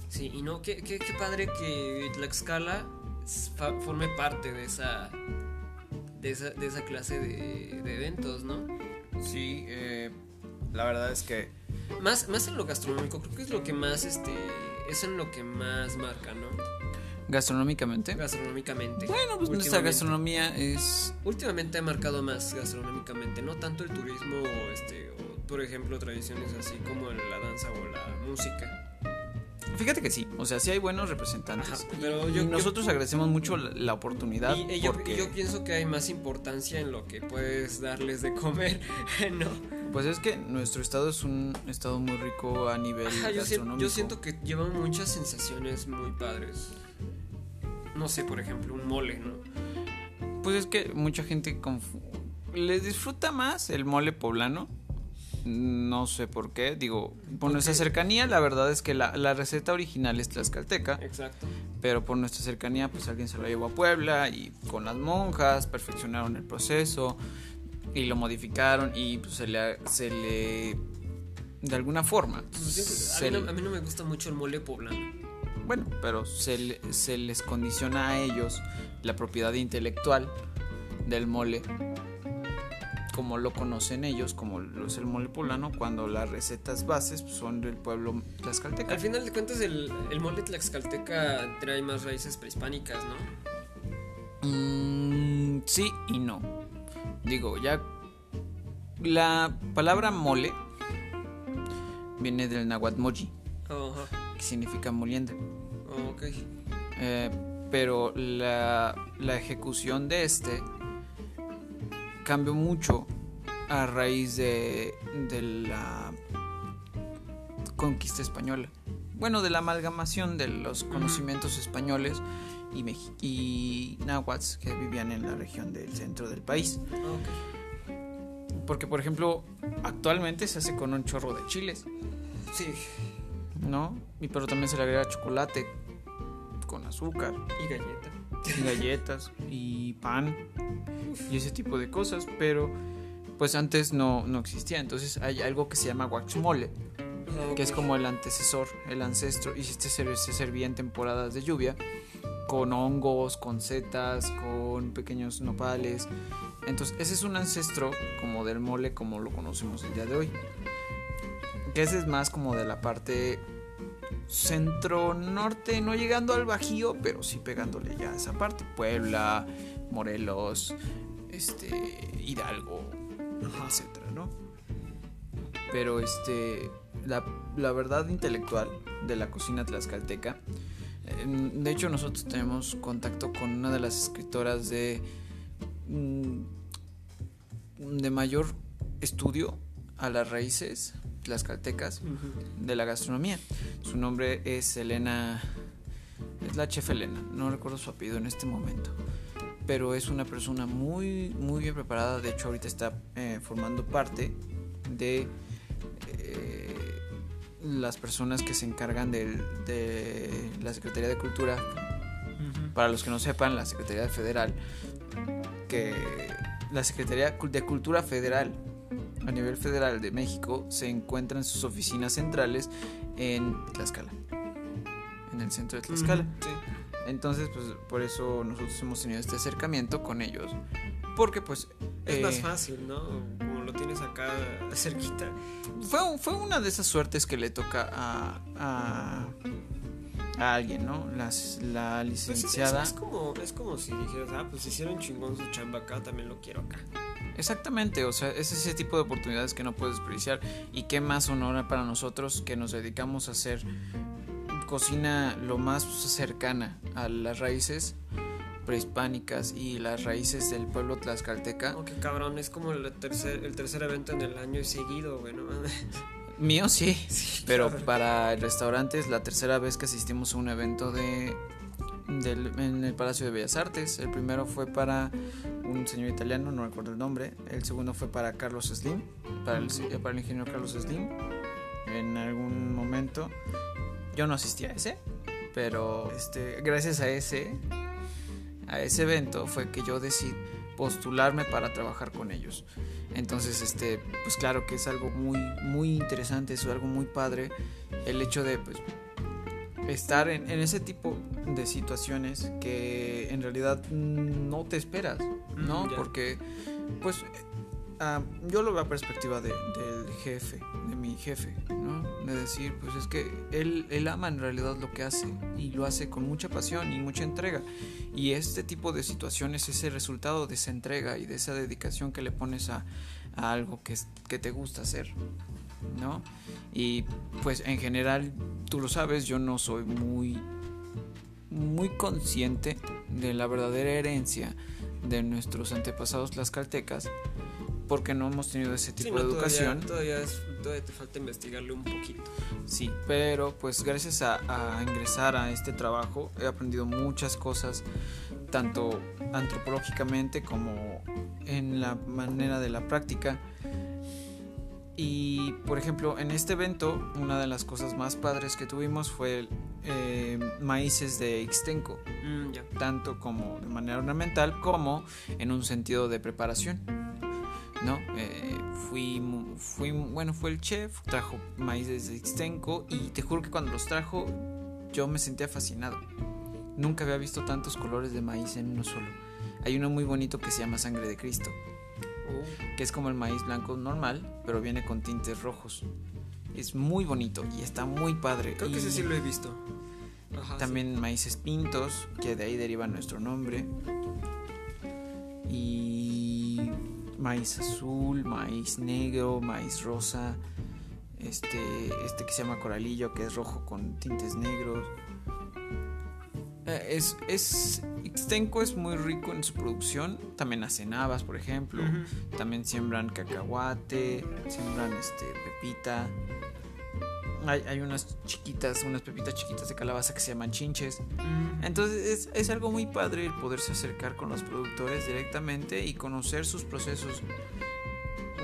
[0.08, 2.86] Sí, y no, qué, qué, qué padre que Tlaxcala
[3.84, 5.10] forme parte de esa,
[6.20, 8.66] de esa, de esa clase de, de eventos, ¿no?
[9.22, 10.10] Sí, eh,
[10.72, 11.50] la verdad es que
[12.00, 14.32] Más, más en lo gastronómico, creo que es lo que más, este,
[14.88, 16.46] es en lo que más marca, ¿no?
[17.30, 19.06] gastronómicamente, Gastronómicamente.
[19.06, 24.72] bueno, pues nuestra gastronomía es, Últimamente ha marcado más gastronómicamente, no tanto el turismo, o
[24.72, 28.98] este, o, por ejemplo, tradiciones así como la danza o la música.
[29.76, 32.88] fíjate que sí, o sea, sí hay buenos representantes, Ajá, pero y, yo- yo- nosotros
[32.88, 36.08] agradecemos mucho la, la oportunidad Y, y yo, porque, y yo pienso que hay más
[36.08, 38.80] importancia en lo que puedes darles de comer,
[39.32, 39.48] ¿no?
[39.92, 43.40] Pues es que nuestro estado es un estado muy rico a nivel Ajá, yo, siento,
[43.40, 43.82] gastronómico.
[43.82, 46.70] yo siento que llevan muchas sensaciones muy padres.
[47.96, 49.34] No sé, por ejemplo, un mole, ¿no?
[50.42, 51.60] Pues es que mucha gente
[52.54, 54.68] les disfruta más el mole poblano.
[55.44, 56.76] No sé por qué.
[56.76, 60.98] Digo, por nuestra cercanía, la verdad es que la, la receta original es tlaxcalteca.
[61.02, 61.46] Exacto.
[61.80, 65.66] Pero por nuestra cercanía, pues alguien se lo llevó a Puebla y con las monjas
[65.66, 67.16] perfeccionaron el proceso
[67.94, 70.78] y lo modificaron y pues se le, se le
[71.62, 72.42] de alguna forma.
[72.50, 75.12] Pues, a, mí no, a mí no me gusta mucho el mole poblano.
[75.66, 78.60] bueno, pero se, le- se les condiciona a ellos
[79.02, 80.28] la propiedad intelectual
[81.06, 81.62] del mole,
[83.14, 87.60] como lo conocen ellos, como lo es el mole poblano, cuando las recetas bases son
[87.60, 88.92] del pueblo tlaxcalteca.
[88.92, 94.48] Al final de cuentas, el, el mole tlaxcalteca trae más raíces prehispánicas, ¿no?
[94.48, 96.40] Mm, sí y no.
[97.24, 97.80] Digo, ya
[99.02, 100.52] la palabra mole
[102.20, 103.30] viene del náhuatl moji,
[103.70, 104.34] Oh, ajá.
[104.36, 105.32] que significa molienda.
[105.90, 106.22] Oh, ok.
[107.00, 107.30] Eh,
[107.70, 110.62] pero la, la ejecución de este
[112.24, 113.06] cambió mucho
[113.68, 114.94] a raíz de,
[115.28, 116.12] de la
[117.76, 118.68] conquista española.
[119.14, 122.22] Bueno, de la amalgamación de los conocimientos españoles
[122.72, 126.80] y, náhuatls que vivían en la región del centro del país.
[128.66, 129.44] Porque, por ejemplo,
[129.82, 131.84] actualmente se hace con un chorro de chiles,
[132.52, 132.66] Sí.
[133.60, 133.96] ¿no?
[134.20, 135.66] Y pero también se le agrega chocolate
[136.66, 137.34] con azúcar.
[137.64, 138.10] Y galleta.
[138.58, 140.34] y galletas y pan
[141.30, 142.70] y ese tipo de cosas, pero
[143.38, 144.80] pues antes no, no existía.
[144.80, 146.70] Entonces hay algo que se llama guaxmole,
[147.56, 151.42] que es como el antecesor, el ancestro, y este se, se servía en temporadas de
[151.42, 151.76] lluvia
[152.48, 156.08] con hongos, con setas, con pequeños nopales.
[156.66, 160.30] Entonces ese es un ancestro como del mole como lo conocemos el día de hoy.
[161.74, 163.38] Que ese es más como de la parte
[164.26, 168.64] centro norte, no llegando al Bajío, pero sí pegándole ya a esa parte.
[168.76, 169.46] Puebla,
[169.90, 170.74] Morelos,
[171.30, 171.68] este,
[172.18, 172.90] Hidalgo,
[173.66, 174.30] etcétera, ¿no?
[175.70, 176.70] Pero este,
[177.06, 177.24] la,
[177.56, 178.68] la verdad intelectual
[179.06, 180.38] de la cocina tlaxcalteca,
[181.26, 185.00] de hecho nosotros tenemos contacto con una de las escritoras de,
[185.88, 186.40] mm,
[188.00, 188.46] de mayor
[189.00, 189.58] estudio
[189.96, 192.02] a las raíces tlaxcaltecas
[192.60, 193.38] de la gastronomía.
[193.82, 195.42] Su nombre es Elena,
[196.48, 198.90] es la chef Elena, no recuerdo su apellido en este momento,
[199.66, 204.32] pero es una persona muy, muy bien preparada, de hecho ahorita está eh, formando parte
[204.90, 205.26] de
[206.08, 206.77] eh,
[207.62, 211.56] las personas que se encargan del- de la Secretaría de Cultura
[212.74, 214.54] para los que no sepan, la Secretaría Federal,
[215.68, 215.94] que
[216.72, 218.52] la Secretaría de Cultura Federal
[219.26, 222.70] a nivel federal de México se encuentra en sus oficinas centrales
[223.16, 224.10] en Tlaxcala,
[225.32, 226.24] en el centro de Tlaxcala.
[226.40, 226.48] Sí.
[227.08, 230.52] Entonces, pues por eso nosotros hemos tenido este acercamiento con ellos,
[231.16, 231.68] porque pues
[232.06, 233.02] Es eh, más fácil, ¿no?
[233.68, 234.26] Lo tienes acá
[234.72, 235.30] cerquita.
[235.82, 239.26] fue, fue una de esas suertes que le toca a, a,
[240.38, 241.06] a alguien, ¿no?
[241.14, 242.82] Las- la Pues es, es- licenciada.
[242.82, 246.40] es como, es como si dijeras, ah, pues hicieron chingón su chamba acá, también lo
[246.40, 246.78] quiero acá.
[247.36, 250.40] Exactamente, o sea, es ese tipo de oportunidades que no puedes desperdiciar
[250.72, 253.62] y qué más honor para nosotros que nos dedicamos a hacer
[254.66, 257.94] cocina lo más cercana a las raíces
[258.68, 261.74] prehispánicas y las raíces del pueblo tlaxcalteca.
[261.74, 265.20] Oh, qué cabrón, es como el tercer, el tercer evento en el año y seguido,
[265.20, 265.44] güey, ¿no?
[266.38, 267.84] Mío sí, Sí, pero cabrón.
[267.86, 271.34] para el restaurante es la tercera vez que asistimos a un evento de
[272.08, 273.98] del- en el Palacio de Bellas Artes.
[274.00, 275.10] El primero fue para
[275.64, 277.32] un señor italiano, no recuerdo el nombre.
[277.50, 279.00] El segundo fue para Carlos Slim,
[279.46, 279.68] para el,
[280.02, 281.08] para el ingeniero Carlos Slim.
[281.86, 283.30] En algún momento
[284.14, 284.98] yo no asistí a ese,
[285.54, 287.56] pero este, gracias a ese,
[288.68, 290.34] a ese evento fue que yo decidí
[290.76, 292.64] postularme para trabajar con ellos.
[293.14, 297.50] Entonces, este, pues claro que es algo muy, muy interesante, es algo muy padre
[298.06, 298.76] el hecho de pues,
[299.88, 305.18] estar en, en ese tipo de situaciones que en realidad no te esperas,
[305.56, 305.86] ¿no?
[305.86, 305.96] Mm, ya.
[305.96, 306.38] Porque,
[307.02, 307.24] pues, eh,
[308.00, 312.07] ah, yo lo veo a perspectiva de- del jefe, de mi jefe, ¿no?
[312.28, 315.86] De decir, pues es que él, él ama en realidad lo que hace y lo
[315.86, 317.62] hace con mucha pasión y mucha entrega.
[318.14, 322.12] Y este tipo de situaciones es el resultado de esa entrega y de esa dedicación
[322.12, 322.84] que le pones a,
[323.34, 323.94] a algo que,
[324.28, 325.10] que te gusta hacer,
[325.98, 326.22] ¿no?
[326.74, 327.04] Y
[327.42, 328.30] pues en general,
[328.68, 330.38] tú lo sabes, yo no soy muy,
[331.50, 332.76] muy consciente
[333.08, 334.54] de la verdadera herencia
[335.08, 337.08] de nuestros antepasados tlaxcaltecas
[337.88, 339.80] porque no hemos tenido ese Sí, tipo no, de educación.
[339.80, 342.22] Todavía, todavía, es- todavía te falta investigarle un poquito.
[342.66, 344.38] Sí, pero pues gracias a,
[344.78, 347.82] a ingresar a este trabajo he aprendido muchas cosas,
[348.50, 349.00] tanto
[349.32, 351.02] antropológicamente como
[351.46, 353.38] en la manera de la práctica.
[355.00, 359.38] Y por ejemplo, en este evento, una de las cosas más padres que tuvimos fue
[359.40, 359.48] el,
[359.84, 362.64] eh, maíces de Ixtenco, Mm, ya.
[362.80, 366.80] tanto como de manera ornamental como en un sentido de preparación.
[367.84, 367.98] ¿No?
[368.16, 368.56] Eh,
[368.88, 369.22] fui,
[369.56, 373.86] fui, bueno, fue el chef, trajo maíz desde Ixtenco y te juro que cuando los
[373.86, 374.26] trajo
[374.92, 375.98] yo me sentía fascinado.
[376.76, 379.06] Nunca había visto tantos colores de maíz en uno solo.
[379.64, 381.50] Hay uno muy bonito que se llama Sangre de Cristo,
[382.30, 385.82] Oh, que es como el maíz blanco normal, pero viene con tintes rojos.
[386.54, 388.54] Es muy bonito y está muy padre.
[388.56, 389.54] creo que ese sí lo he visto.
[390.36, 390.58] Ajá, sí.
[390.58, 393.64] También maíces pintos, que de ahí deriva nuestro nombre.
[395.48, 396.17] Y
[397.18, 400.36] maíz azul, maíz negro, maíz rosa,
[401.18, 401.58] este,
[402.04, 404.86] este que se llama coralillo, que es rojo con tintes negros.
[406.66, 411.82] Eh, Es, es, Ixtenco es muy rico en su producción, también hacen habas, por ejemplo,
[412.36, 415.24] también siembran cacahuate, siembran este,
[415.60, 416.06] pepita.
[417.46, 421.00] Hay, hay unas chiquitas, unas pepitas chiquitas de calabaza que se llaman chinches.
[421.00, 421.64] Mm.
[421.64, 426.44] Entonces es, es algo muy padre el poderse acercar con los productores directamente y conocer
[426.44, 427.22] sus procesos.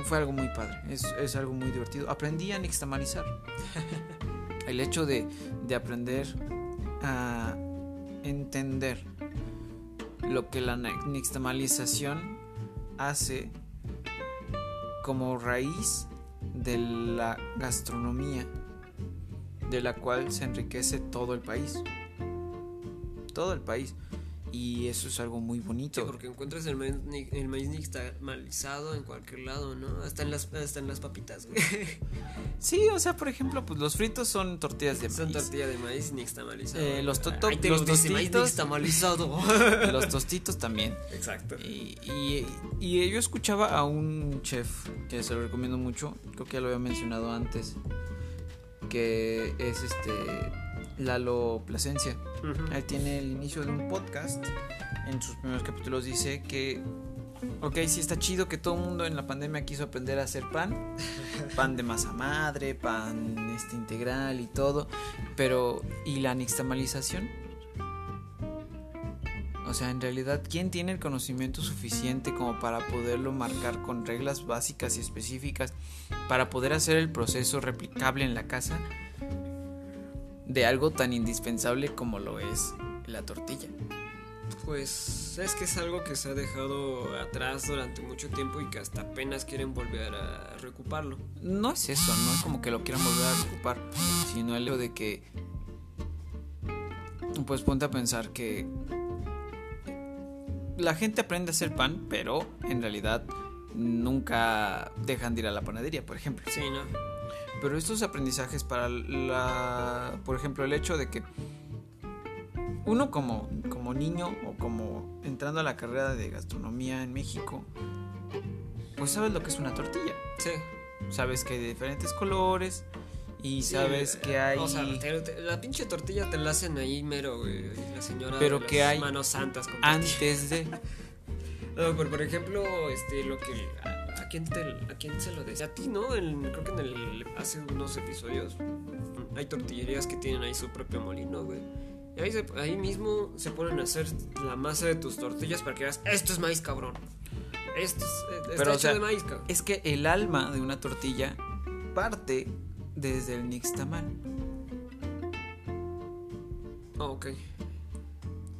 [0.04, 2.10] Fue algo muy padre, es, es algo muy divertido.
[2.10, 3.24] Aprendí a nixtamalizar.
[4.66, 5.26] el hecho de,
[5.66, 6.26] de aprender
[7.02, 7.54] a
[8.22, 9.02] entender
[10.28, 12.38] lo que la ni- nixtamalización
[12.98, 13.50] hace
[15.02, 16.06] como raíz
[16.54, 18.46] de la gastronomía
[19.76, 21.74] de la cual se enriquece todo el país
[23.32, 23.94] todo el país
[24.52, 26.06] Y eso es algo muy Sí, bonito.
[26.06, 29.88] porque encuentras el maíz, ni- el maíz nixtamalizado en cualquier lado, ¿no?
[30.04, 31.58] Hasta en las, hasta en las papitas, güey.
[32.60, 35.36] Sí, o sea, por ejemplo, pues los fritos son tortillas de Son maíz.
[35.38, 36.84] tortilla de maíz nixtamalizado.
[36.84, 38.42] Eh, los toto- maíz tostitos.
[38.44, 39.40] nixtamalizado.
[39.92, 40.94] Los tostitos también.
[41.12, 41.56] Exacto.
[41.56, 42.46] Y, y,
[42.78, 46.68] y yo escuchaba a un chef que se lo recomiendo mucho, creo que ya lo
[46.68, 47.74] había mencionado antes,
[48.88, 50.12] que es este
[50.98, 52.16] Lalo Plasencia.
[52.72, 54.44] Él tiene el inicio de un podcast.
[55.06, 56.82] En sus primeros capítulos dice que,
[57.60, 60.44] ok, sí está chido que todo el mundo en la pandemia quiso aprender a hacer
[60.50, 60.96] pan.
[61.56, 64.88] Pan de masa madre, pan este, integral y todo.
[65.36, 67.43] Pero, ¿y la nixtamalización?
[69.74, 74.46] O sea, en realidad, ¿quién tiene el conocimiento suficiente como para poderlo marcar con reglas
[74.46, 75.72] básicas y específicas
[76.28, 78.78] para poder hacer el proceso replicable en la casa
[80.46, 82.72] de algo tan indispensable como lo es
[83.06, 83.66] la tortilla?
[84.64, 88.78] Pues es que es algo que se ha dejado atrás durante mucho tiempo y que
[88.78, 91.18] hasta apenas quieren volver a recuperarlo.
[91.42, 93.78] No es eso, no es como que lo quieran volver a ocupar,
[94.32, 95.24] sino el hecho de que,
[97.44, 98.68] pues ponte a pensar que
[100.76, 103.24] la gente aprende a hacer pan, pero en realidad
[103.74, 106.44] nunca dejan de ir a la panadería, por ejemplo.
[106.50, 106.82] Sí, ¿no?
[107.60, 111.22] Pero estos aprendizajes para la, por ejemplo, el hecho de que
[112.84, 117.64] uno como, como niño o como entrando a la carrera de gastronomía en México,
[118.96, 120.12] pues sabes lo que es una tortilla.
[120.38, 120.50] Sí.
[121.10, 122.84] Sabes que hay de diferentes colores
[123.44, 124.58] y Sí, sabes eh, que hay...
[124.58, 127.64] O sea, te- te- la pinche tortilla te la hacen ahí mero, güey.
[127.94, 128.36] La señora.
[128.40, 130.66] Pero de que las hay Manos santas con antes de...
[131.76, 133.68] No, pero por ejemplo, este, lo que.
[133.82, 135.66] ¿A, a quién, te, ¿A quién se lo decía?
[135.66, 136.14] A ti, ¿no?
[136.14, 137.24] En- creo que en el.
[137.36, 138.56] Hace unos episodios.
[139.36, 141.58] Hay tortillerías que tienen ahí su propio molino, güey.
[142.16, 144.06] Y ahí, se- ahí mismo se ponen a hacer
[144.46, 146.00] la masa de tus tortillas para que veas.
[146.04, 146.94] Esto es maíz, cabrón.
[147.76, 148.10] Esto es.
[148.32, 149.44] eh, Está Pero, o hecho sea, de maíz, cabrón.
[149.48, 151.34] Es que el alma de una tortilla
[151.92, 152.46] parte
[153.12, 154.04] desde el nixtamal,
[156.98, 157.26] Ah, ok.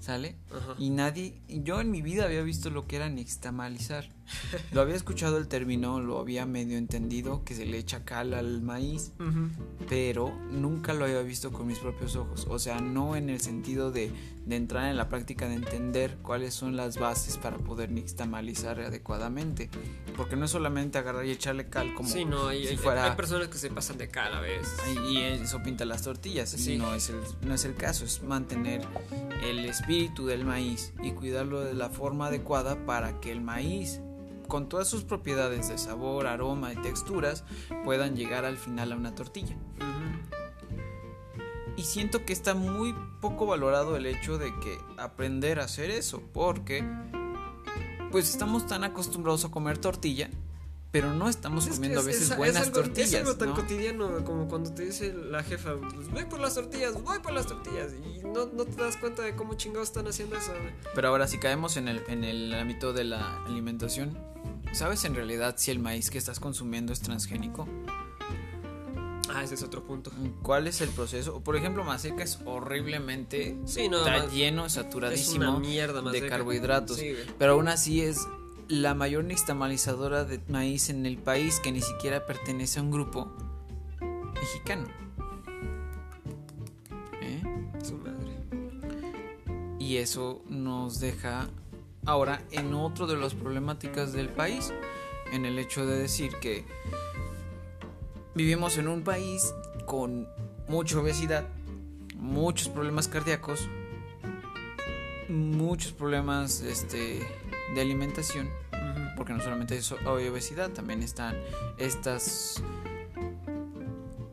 [0.00, 0.34] ¿sale?
[0.50, 0.74] Ajá.
[0.78, 4.08] Y nadie, yo en mi vida había visto lo que era nixtamalizar.
[4.72, 8.62] Lo había escuchado el término, lo había medio entendido, que se le echa cal al
[8.62, 9.50] maíz, Ujú.
[9.88, 12.46] pero nunca lo había visto con mis propios ojos.
[12.48, 14.10] O sea, no en el sentido de,
[14.46, 19.68] de entrar en la práctica de entender cuáles son las bases para poder nixtamalizar adecuadamente.
[20.16, 23.04] Porque no es solamente agarrar y echarle cal como Sí, no, hay, si fuera...
[23.10, 24.78] hay personas que se pasan de cara a veces.
[25.10, 26.50] Y eso pinta las tortillas.
[26.50, 26.76] Sí.
[26.78, 28.04] No es, el, no es el caso.
[28.04, 28.82] Es mantener
[29.42, 34.00] el espíritu del maíz y cuidarlo de la forma adecuada para que el maíz,
[34.54, 37.42] con todas sus propiedades de sabor, aroma y texturas,
[37.84, 39.56] puedan llegar al final a una tortilla.
[41.76, 46.22] Y siento que está muy poco valorado el hecho de que aprender a hacer eso.
[46.32, 46.88] Porque,
[48.12, 50.30] pues estamos tan acostumbrados a comer tortilla.
[50.94, 53.08] Pero no estamos Es comiendo a es- veces es- es buenas algo- tortillas.
[53.12, 53.54] Es algo tan ¿no?
[53.56, 57.46] cotidiano como cuando te dice la jefa, pues, voy por las tortillas, voy por las
[57.48, 57.90] tortillas.
[57.94, 60.52] Y no, no te das cuenta de cómo chingados están haciendo eso.
[60.94, 64.16] Pero ahora si caemos en el, en el ámbito de la alimentación,
[64.72, 67.66] ¿sabes en realidad si el maíz que estás consumiendo es transgénico?
[69.34, 70.12] Ah, ese es otro punto.
[70.42, 71.40] ¿Cuál es el proceso?
[71.40, 73.58] Por ejemplo, Maseca es horriblemente...
[73.64, 76.98] Sí, no, está lleno, Es saturadísimo una mierda más de carbohidratos.
[76.98, 77.16] Sí.
[77.36, 78.20] Pero aún así es
[78.68, 83.30] la mayor nixtamalizadora de maíz en el país que ni siquiera pertenece a un grupo
[84.34, 84.86] mexicano.
[87.20, 87.42] ¿Eh?
[87.82, 88.38] Su madre.
[89.78, 91.48] Y eso nos deja
[92.06, 94.72] ahora en otro de las problemáticas del país,
[95.32, 96.64] en el hecho de decir que
[98.34, 99.54] vivimos en un país
[99.86, 100.28] con
[100.68, 101.48] mucha obesidad,
[102.16, 103.68] muchos problemas cardíacos,
[105.28, 107.20] muchos problemas este,
[107.74, 108.48] de alimentación,
[109.16, 111.36] porque no solamente hay obesidad, también están
[111.78, 112.62] estas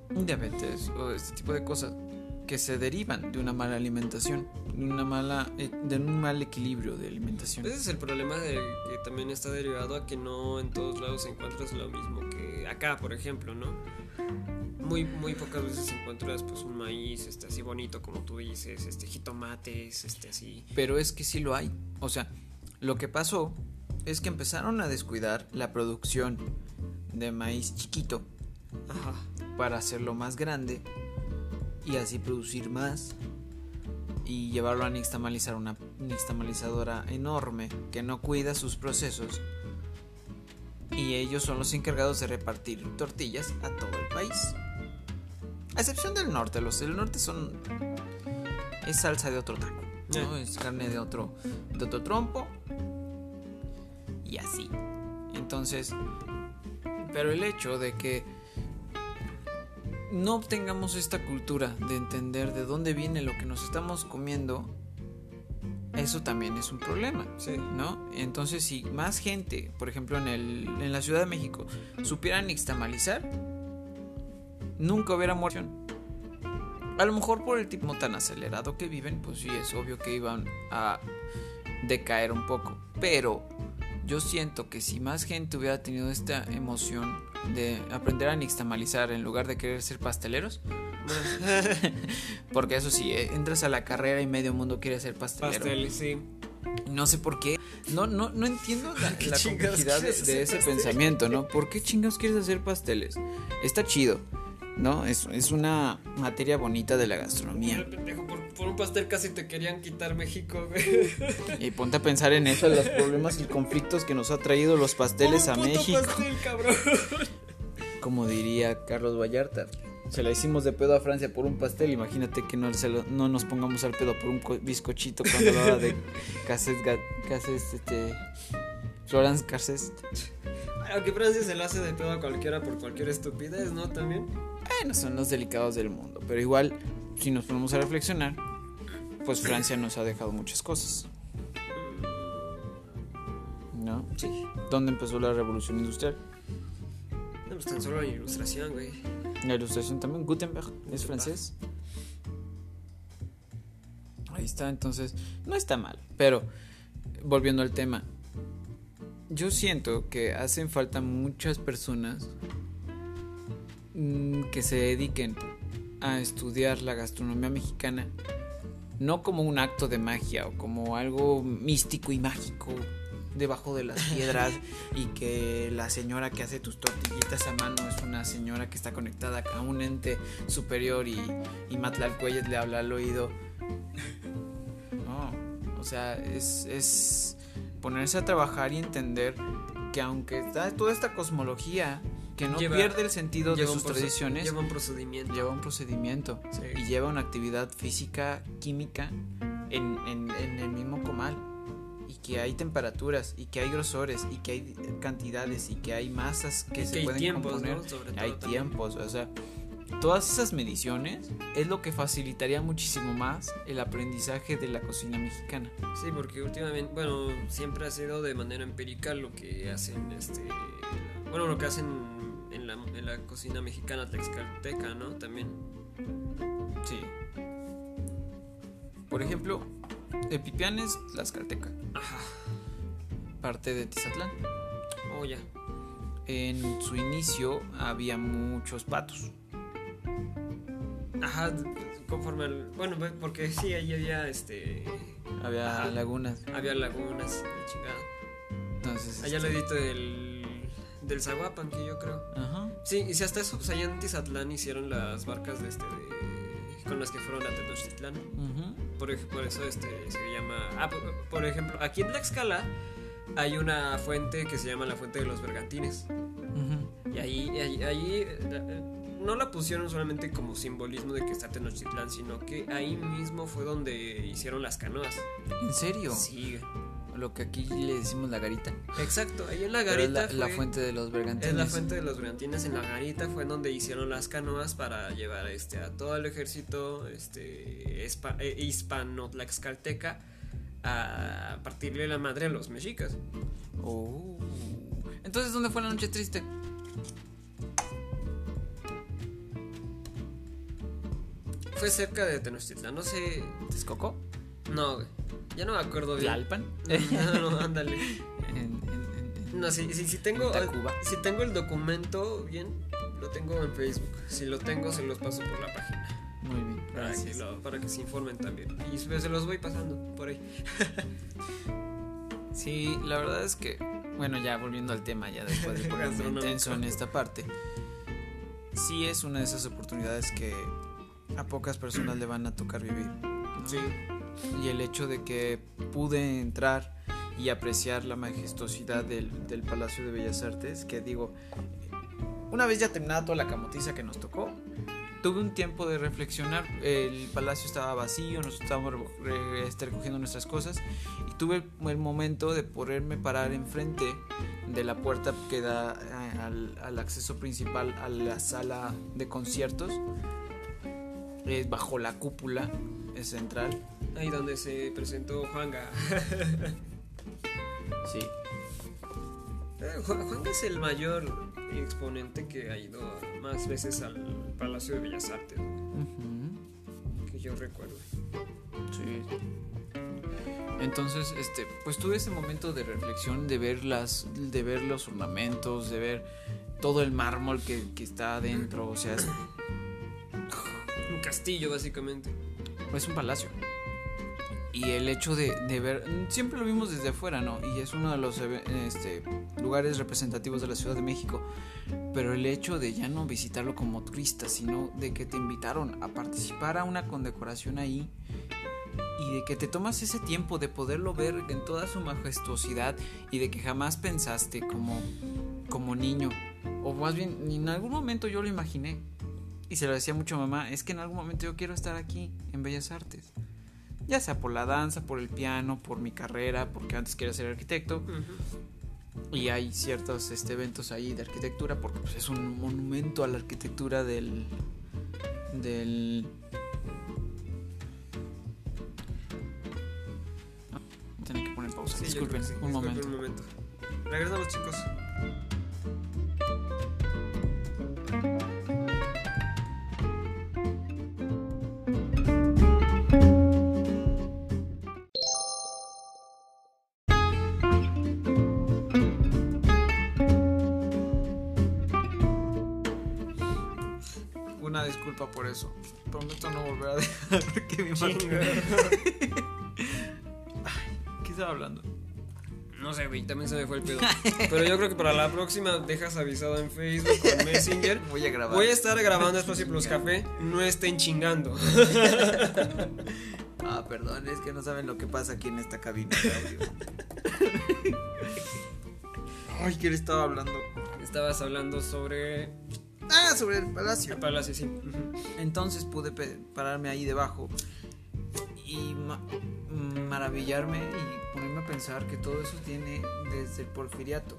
[0.10, 1.94] diabetes o este tipo de cosas
[2.52, 6.98] que se derivan de una mala alimentación, de una mala eh, de un mal equilibrio
[6.98, 7.66] de alimentación.
[7.66, 11.26] Ese es el problema de que también está derivado a que no en todos lados
[11.26, 13.74] encuentras lo mismo que acá, por ejemplo, ¿no?
[14.80, 19.08] Muy, muy pocas veces encuentras pues un maíz este así bonito como tú dices, este
[19.08, 20.66] jitomates, este así.
[20.76, 21.72] Pero es que sí lo hay.
[22.02, 22.30] O sea,
[22.82, 23.54] lo que pasó
[24.06, 26.38] es que empezaron a descuidar la producción
[27.14, 28.24] de maíz chiquito
[28.90, 29.14] Ajá.
[29.56, 30.82] para hacerlo más grande
[31.86, 33.16] y así producir más
[34.26, 39.40] y llevarlo a nixtamalizar una nixtamalizadora enorme que no cuida sus procesos
[40.90, 44.56] y ellos son los encargados de repartir tortillas a todo el país.
[45.76, 47.54] A excepción del norte, los del norte son
[48.88, 49.82] es salsa de otro taco.
[50.14, 50.36] ¿no?
[50.36, 51.34] Es carne de otro,
[51.74, 52.48] de otro trompo.
[54.32, 54.70] Y así.
[55.36, 55.94] Entonces,
[57.14, 58.24] pero el hecho de que
[60.12, 64.74] no tengamos esta cultura de entender de dónde viene lo que nos estamos comiendo,
[65.94, 67.58] eso también es un problema, Sí.
[67.58, 68.10] ¿no?
[68.14, 71.68] Entonces, si más gente, por ejemplo, en, el, en la Ciudad de México,
[72.04, 73.22] supieran nixtamalizar,
[74.80, 75.62] nunca hubiera muerto.
[76.98, 80.16] A lo mejor por el tipo tan acelerado que viven, pues sí, es obvio que
[80.16, 81.00] iban a
[81.88, 82.78] decaer un poco.
[83.00, 83.44] Pero
[84.12, 87.24] yo siento que si más gente hubiera tenido esta emoción
[87.56, 90.60] de aprender a nixtamalizar en lugar de querer ser pasteleros,
[92.52, 95.60] porque eso sí, eh, entras a la carrera y medio mundo quiere ser pastelero.
[95.60, 96.18] Pastel, sí.
[96.92, 97.58] No sé por qué.
[97.94, 101.48] No, no, no entiendo la, ¿Qué la chingados complejidad de, de ese pensamiento, ¿no?
[101.48, 103.16] ¿Por qué chingados quieres hacer pasteles?
[103.64, 104.20] Está chido,
[104.76, 105.06] ¿no?
[105.06, 107.88] Es, es una materia bonita de la gastronomía.
[108.58, 111.10] Por, un pastel casi te querían quitar México, güey.
[111.60, 114.96] Y ponte a pensar en eso, los problemas y conflictos que nos ha traído los
[114.96, 116.02] pasteles Por a un puto México.
[116.02, 116.76] pastel, cabrón.
[118.02, 119.68] Como diría Carlos Vallarta.
[120.10, 121.92] Se la hicimos de pedo a Francia por un pastel.
[121.92, 125.52] Imagínate que no, se lo- no nos pongamos al pedo por un co- bizcochito cuando
[125.52, 125.96] hablaba de
[126.48, 127.00] Casses, Ga-
[127.30, 128.14] Casses, este.
[129.06, 129.94] Florence Casses.
[130.94, 133.90] Aunque Francia se le hace de pedo a cualquiera por cualquier estupidez, ¿no?
[133.90, 134.28] También.
[134.80, 136.20] Bueno, son los delicados del mundo.
[136.28, 136.74] Pero igual,
[137.18, 138.36] si nos ponemos a reflexionar,
[139.26, 141.08] pues Francia nos ha dejado muchas cosas.
[143.76, 144.06] ¿No?
[144.18, 144.46] Sí.
[144.70, 146.18] ¿Dónde empezó la revolución industrial?
[147.50, 148.90] No, pues tan solo la ilustración, güey.
[149.46, 150.26] La ilustración también.
[150.26, 151.54] Gutenberg es francés.
[154.34, 155.14] Ahí está, entonces,
[155.46, 156.00] no está mal.
[156.18, 156.44] Pero,
[157.24, 158.04] volviendo al tema,
[159.30, 162.30] yo siento que hacen falta muchas personas
[163.94, 165.36] mm, que se dediquen
[166.02, 168.08] a estudiar la gastronomía mexicana,
[169.00, 172.74] no como un acto de magia o como algo místico y mágico
[173.36, 174.54] debajo de las piedras
[174.96, 178.92] y que la señora que hace tus tortillitas a mano es una señora que está
[178.92, 181.20] conectada a un ente superior y,
[181.70, 183.30] y Matlalcueyes le habla al oído.
[185.06, 185.32] No,
[185.80, 187.38] o sea, es, es
[187.82, 189.36] ponerse a trabajar y entender
[189.92, 192.02] que aunque está toda esta cosmología
[192.42, 195.34] que no Lleva- pierde el sentido de sus tradiciones, Lleva un procedimiento.
[195.34, 196.62] lleva un procedimiento Sí.
[196.76, 199.12] y lleva una actividad física, química
[199.70, 201.38] en, en- en el mismo comal.
[202.08, 206.10] Y que hay temperaturas, y que hay grosores, y que hay cantidades, y que hay
[206.10, 207.78] masas que Y se que hay pueden tiempos, componer.
[207.78, 207.84] ¿no?
[207.88, 208.52] Sobre todo hay también.
[208.52, 209.30] tiempos, o sea,
[210.02, 215.70] todas esas mediciones es lo que facilitaría muchísimo más el aprendizaje de la cocina mexicana.
[216.02, 220.42] Sí, porque últimamente, bueno, siempre ha sido de manera empírica lo que hacen, este,
[221.30, 221.86] bueno, lo que hacen
[222.52, 225.10] en la, en la cocina mexicana tlaxcalteca, ¿no?
[225.16, 225.48] También.
[226.84, 227.00] Sí.
[229.10, 229.62] Por ejemplo,
[230.30, 232.18] el pipián es tlaxcalteca, Ajá.
[233.42, 234.30] parte de Tizatlán.
[235.20, 235.38] Oh, ya.
[236.28, 239.32] En su inicio había muchos patos.
[241.22, 241.52] Ajá,
[242.08, 244.86] conforme al, bueno, porque sí, ahí había, este,
[245.44, 245.92] Había Ajá.
[245.92, 246.44] lagunas.
[246.54, 248.00] había lagunas, la chingada.
[248.76, 249.24] Entonces.
[249.24, 250.31] Allá al este, ladito del,
[251.02, 252.22] del Zaguapan, que yo creo.
[252.36, 252.70] Ajá.
[252.84, 256.84] Sí, y si hasta eso, pues allá en Tizatlán hicieron las barcas de este, de,
[256.88, 258.16] con las que fueron a Tenochtitlán.
[258.18, 258.98] ujú.
[259.00, 260.70] Por, por eso este se llama.
[260.78, 261.00] Ah, por,
[261.30, 262.64] por ejemplo, aquí en Tlaxcala
[263.36, 266.06] hay una fuente que se llama la Fuente de los Bergantines.
[267.14, 268.82] Y ahí, ahí, ahí, eh,
[269.20, 273.66] no la pusieron solamente como simbolismo de que está Tenochtitlán, sino que ahí mismo fue
[273.66, 275.14] donde hicieron las canoas.
[275.62, 276.14] ¿En serio?
[276.16, 276.58] Sí,
[277.22, 278.74] Lo que aquí le decimos la garita.
[279.00, 279.46] exacto.
[279.48, 280.34] Ahí en la Pero es garita.
[280.34, 281.50] la, la fue- fuente de los bergantines.
[281.52, 284.74] Es la fuente de los bergantines en la garita fue en donde hicieron las canoas
[284.74, 290.20] para llevar este a todo el ejército este eh, hispano tlaxcalteca
[290.84, 293.16] a partirle la madre a los mexicas.
[293.84, 294.40] Oh.
[295.24, 296.42] Entonces, ¿dónde fue la noche triste?
[301.76, 304.16] Fue cerca de Tenochtitlán, no sé, ¿Texcoco?
[304.74, 305.08] no, güey,
[305.56, 306.26] ya no me acuerdo bien.
[306.34, 306.66] ¿Tlalpan?
[307.12, 307.96] No, no, ándale.
[308.50, 310.52] En, en- en- en- No, si, si, si tengo
[311.04, 312.68] si tengo el documento bien,
[313.20, 314.10] lo tengo en Facebook.
[314.28, 316.08] Si lo tengo se los paso por la página.
[316.44, 318.76] Muy bien, Para que, lo- para que se informen también.
[318.94, 320.40] Y se los voy pasando por ahí.
[322.54, 323.78] Sí, la verdad es que,
[324.18, 327.46] bueno, ya volviendo al tema, ya después de ponerme intenso en esta parte,
[328.74, 330.54] sí es una de esas oportunidades que
[331.38, 333.06] a pocas personas le van a tocar vivir.
[333.06, 333.64] ¿no?
[333.66, 333.78] Sí.
[334.64, 335.60] Y el hecho de que
[335.92, 336.96] pude entrar
[337.38, 341.34] y apreciar la majestuosidad del, del Palacio de Bellas Artes, que digo,
[342.52, 344.52] una vez ya terminada toda la camotiza que nos tocó,
[345.22, 346.66] tuve un tiempo de reflexionar.
[346.84, 348.94] El palacio estaba vacío, nosotros estábamos
[349.66, 350.78] este, recogiendo nuestras cosas
[351.30, 354.06] y tuve el, momento de poderme parar enfrente
[354.68, 359.94] de la puerta que da eh, al, al acceso principal a la sala de conciertos.
[361.46, 362.70] Es bajo la cúpula
[363.22, 363.72] central.
[364.16, 365.90] Ahí donde se presentó Juanga.
[368.12, 368.20] Sí.
[369.80, 373.00] Eh, Ju- Juanga es el mayor exponente que ha ido
[373.42, 374.16] más veces al
[374.60, 375.58] Palacio de Bellas Artes,
[377.32, 377.96] que yo recuerdo.
[378.92, 379.22] Sí.
[380.80, 385.90] Entonces, este, pues tuve ese momento de reflexión, de ver las, de ver los ornamentos,
[385.90, 386.26] de ver
[386.82, 389.28] todo el mármol que, que está adentro, o sea, es,
[390.34, 392.32] Un castillo, básicamente.
[392.94, 393.50] es un palacio.
[394.74, 397.60] Y el hecho de, de ver, siempre lo vimos desde afuera, ¿no?
[397.76, 399.22] Y es uno de los eve- este,
[399.62, 401.42] lugares representativos de la Ciudad de México.
[402.14, 406.08] Pero el hecho de ya no visitarlo como turista, sino de que te invitaron a
[406.08, 408.10] participar a una condecoración ahí
[409.20, 412.96] y de que te tomas ese tiempo de poderlo ver en toda su majestuosidad
[413.30, 415.00] y de que jamás pensaste como,
[415.70, 416.30] como niño,
[416.84, 419.00] o más bien en algún momento yo lo imaginé.
[419.70, 421.96] Y se lo decía mucho a mamá, es que en algún momento yo quiero estar
[421.96, 423.32] aquí, en Bellas Artes.
[424.12, 427.46] Ya sea por la danza, por el piano, por mi carrera, porque antes quería ser
[427.48, 428.04] arquitecto.
[429.32, 433.38] Y hay ciertos este, eventos ahí de arquitectura, porque pues, es un monumento a la
[433.38, 434.48] arquitectura del...
[435.54, 436.28] del...
[440.74, 440.80] Ah,
[441.26, 442.52] Tenía que poner pausa, Sí, disculpen, sí.
[442.62, 443.08] un Disculpen momento.
[443.08, 443.44] un momento.
[444.10, 444.76] Regresamos, chicos.
[465.12, 465.74] Disculpa por eso.
[466.10, 467.94] Prometo no volver a dejar que mi.
[467.94, 468.40] Chinga.
[471.24, 471.82] ¿Qué estaba hablando?
[472.80, 474.00] No sé, güey, también se me fue el pedo.
[474.50, 478.00] Pero yo creo que para la próxima dejas avisado en Facebook o en Messenger.
[478.10, 478.56] Voy a grabar.
[478.56, 480.26] Voy a estar grabando Espacio Plus Café.
[480.40, 481.56] No estén chingando.
[483.64, 486.60] Ah, perdón, es que no saben lo que pasa aquí en esta cabina de audio.
[489.60, 490.52] Ay, ¿qué le estaba hablando?
[491.04, 492.50] Estabas hablando sobre
[493.12, 494.14] Ah, sobre el palacio.
[494.14, 494.70] el palacio, sí.
[495.38, 496.12] Entonces pude
[496.54, 497.50] pararme ahí debajo
[498.66, 499.18] y ma-
[499.70, 503.02] mm, maravillarme y ponerme a pensar que todo eso tiene
[503.32, 504.38] desde el porfiriato.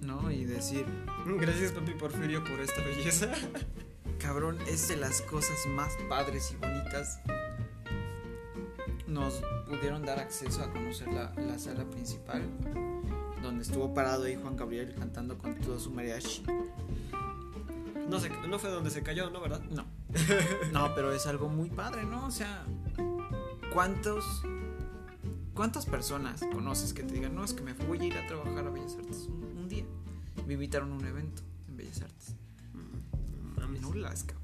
[0.00, 0.30] ¿No?
[0.30, 0.84] Y decir,
[1.26, 3.30] Gracias, papi Porfirio, por esta belleza.
[4.18, 7.20] cabrón, es de las cosas más padres y bonitas.
[9.06, 12.42] Nos pudieron dar acceso a conocer la, la sala principal,
[13.42, 16.42] donde estuvo parado ahí Juan Gabriel cantando con todo su mariachi.
[18.08, 19.40] No, sé, no fue donde se cayó, ¿no?
[19.40, 19.62] ¿Verdad?
[19.70, 19.84] No.
[20.72, 22.26] No, pero es algo muy padre, ¿no?
[22.26, 22.64] O sea,
[23.72, 24.24] ¿cuántos
[25.54, 28.66] cuántas personas conoces que te digan, "No, es que me voy a ir a trabajar
[28.66, 29.84] a Bellas Artes un, un día"?
[30.46, 32.34] Me invitaron a un evento en Bellas Artes.
[33.56, 33.80] Mames.
[33.82, 34.39] Nulas, cabrón.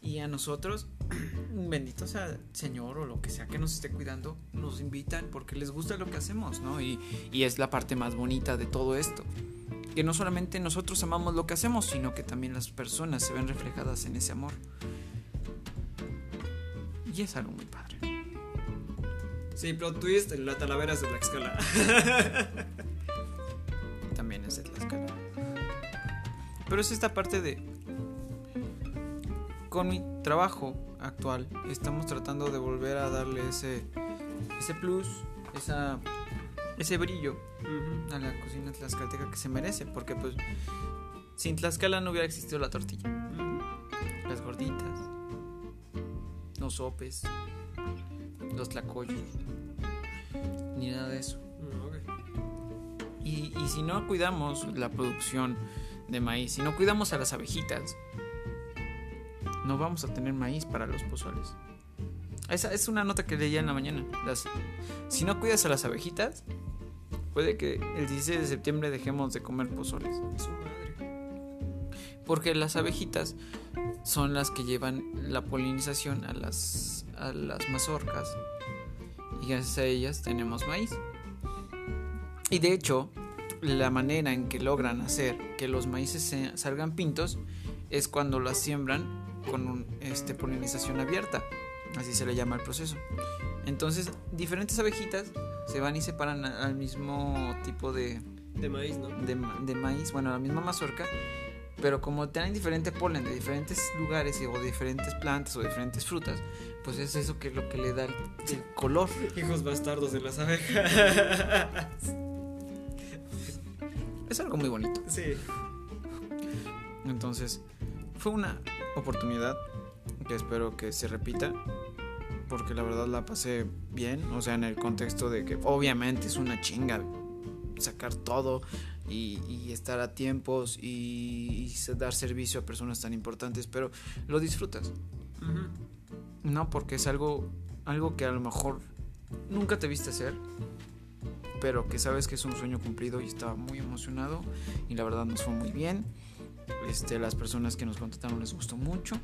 [0.00, 0.86] Y a nosotros,
[1.52, 5.56] bendito sea el Señor o lo que sea que nos esté cuidando, nos invitan porque
[5.56, 6.80] les gusta lo que hacemos, ¿no?
[6.80, 6.98] Y,
[7.32, 9.24] y es la parte más bonita de todo esto.
[9.94, 13.48] Que no solamente nosotros amamos lo que hacemos, sino que también las personas se ven
[13.48, 14.52] reflejadas en ese amor.
[17.12, 17.98] Y es algo muy padre.
[19.58, 21.58] Sí, plot twist, la talavera es de la escala.
[24.14, 25.06] También es de Tlaxcala.
[26.68, 27.60] Pero es esta parte de...
[29.78, 33.84] Con mi trabajo actual, estamos tratando de volver a darle ese,
[34.58, 35.06] ese plus,
[35.54, 36.00] esa,
[36.78, 37.36] ese brillo
[38.10, 39.86] a la cocina tlaxcalteca que se merece.
[39.86, 40.34] Porque pues
[41.36, 43.08] sin Tlaxcala no hubiera existido la tortilla.
[44.28, 44.98] Las gorditas,
[46.58, 47.22] los sopes,
[48.56, 49.20] los tlacoyos,
[50.76, 51.38] ni nada de eso.
[51.38, 53.24] Mm.
[53.24, 55.56] Y, y si no cuidamos la producción
[56.08, 57.94] de maíz, si no cuidamos a las abejitas,
[59.68, 61.54] no vamos a tener maíz para los pozoles.
[62.48, 64.02] Esa es una nota que leía en la mañana.
[64.24, 64.44] Las,
[65.08, 66.42] si no cuidas a las abejitas,
[67.34, 70.16] puede que el 16 de septiembre dejemos de comer pozoles.
[70.38, 70.78] Su madre.
[72.24, 73.36] Porque las abejitas
[74.04, 78.26] son las que llevan la polinización a las, a las mazorcas.
[79.42, 80.90] Y gracias a ellas tenemos maíz.
[82.48, 83.10] Y de hecho,
[83.60, 87.38] la manera en que logran hacer que los maíces salgan pintos
[87.90, 91.42] es cuando las siembran con un, este, polinización abierta.
[91.96, 92.96] Así se le llama el proceso.
[93.66, 95.26] Entonces, diferentes abejitas
[95.66, 98.20] se van y se paran a- al mismo tipo de,
[98.54, 99.08] De maíz, ¿no?
[99.08, 101.04] de, ma- de maíz, bueno, la misma mazorca,
[101.80, 106.40] Pero como tienen diferente polen de diferentes lugares o diferentes plantas o diferentes frutas,
[106.82, 108.14] pues es eso que es lo que le da el,
[108.50, 109.08] el color.
[109.36, 110.92] Hijos bastardos de las abejas.
[114.28, 115.00] Es algo muy bonito.
[115.06, 115.34] sí.
[117.06, 117.60] Entonces,
[118.18, 118.60] fue una
[118.98, 119.56] oportunidad
[120.26, 121.52] que espero que se repita.
[122.48, 124.24] Porque la verdad la pasé bien.
[124.32, 127.02] O sea, en el contexto de que obviamente es una chinga
[127.78, 128.62] sacar todo
[129.08, 133.66] y, y estar a tiempos y, dar servicio a personas tan importantes.
[133.66, 133.90] Pero
[134.26, 134.92] lo disfrutas.
[136.42, 137.48] No, porque es algo,
[137.84, 138.80] algo que a lo mejor
[139.50, 140.34] nunca te viste hacer,
[141.60, 144.40] pero que sabes que es un sueño cumplido y estaba muy emocionado
[144.88, 146.04] y la verdad nos fue muy bien.
[146.88, 149.16] Este, las personas que nos contrataron les gustó mucho,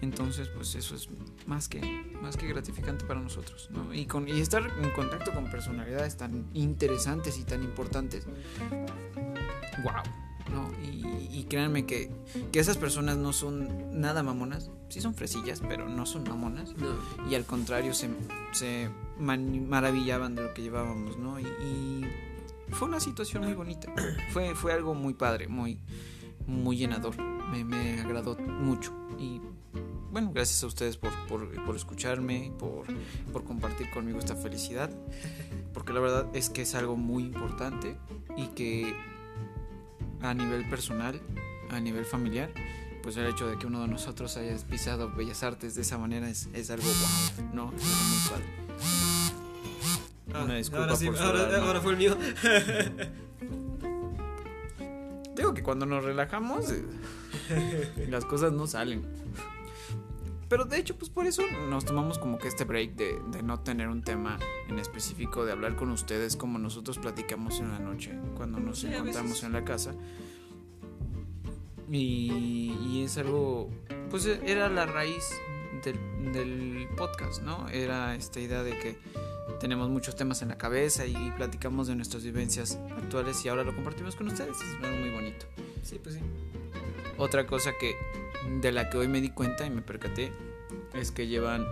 [0.00, 1.08] entonces pues eso es
[1.46, 1.80] más que,
[2.22, 3.92] más que gratificante para nosotros, ¿no?
[3.92, 8.26] Y, con, y estar en contacto con personalidades tan interesantes y tan importantes.
[9.82, 9.92] ¡Wow!
[10.50, 10.70] ¿no?
[10.82, 12.10] Y, y créanme que,
[12.50, 16.96] que esas personas no son nada mamonas, sí son fresillas, pero no son mamonas No.
[17.30, 18.10] y al contrario se,
[18.52, 21.38] se maravillaban de lo que llevábamos, ¿no?
[21.38, 22.04] Y, y
[22.70, 23.92] fue una situación muy bonita,
[24.32, 25.78] fue, fue algo muy padre, muy,
[26.50, 27.16] muy llenador,
[27.50, 29.40] me, me agradó mucho y
[30.12, 32.86] bueno, gracias a ustedes por, por, por escucharme, por,
[33.32, 34.90] por compartir conmigo esta felicidad,
[35.72, 37.96] porque la verdad es que es algo muy importante
[38.36, 38.92] y que
[40.20, 41.20] a nivel personal,
[41.70, 42.50] a nivel familiar,
[43.02, 46.28] pues el hecho de que uno de nosotros haya pisado Bellas Artes de esa manera
[46.28, 47.72] es, es algo wow, ¿no?
[47.76, 48.44] Es algo muy padre.
[50.32, 52.16] Ah, Una disculpa ahora sí, por ahora, ahora fue el mío.
[55.40, 59.06] Digo que cuando nos relajamos, eh, las cosas no salen.
[60.50, 63.60] Pero de hecho, pues por eso nos tomamos como que este break de, de no
[63.60, 64.38] tener un tema
[64.68, 68.88] en específico, de hablar con ustedes como nosotros platicamos en la noche, cuando nos Sí,
[68.88, 69.94] encontramos en la casa.
[71.90, 73.70] Y, y es algo,
[74.10, 75.24] pues era la raíz
[75.82, 77.66] del, del podcast, ¿no?
[77.70, 78.98] Era esta idea de que
[79.60, 83.74] tenemos muchos temas en la cabeza y, platicamos de nuestras vivencias actuales y ahora lo
[83.74, 84.56] compartimos con ustedes.
[84.56, 85.46] Es muy bonito.
[85.82, 86.20] Sí, pues sí.
[87.18, 87.94] Otra cosa que
[88.60, 90.32] de la que hoy me di cuenta y me percaté
[90.94, 91.66] es que llevan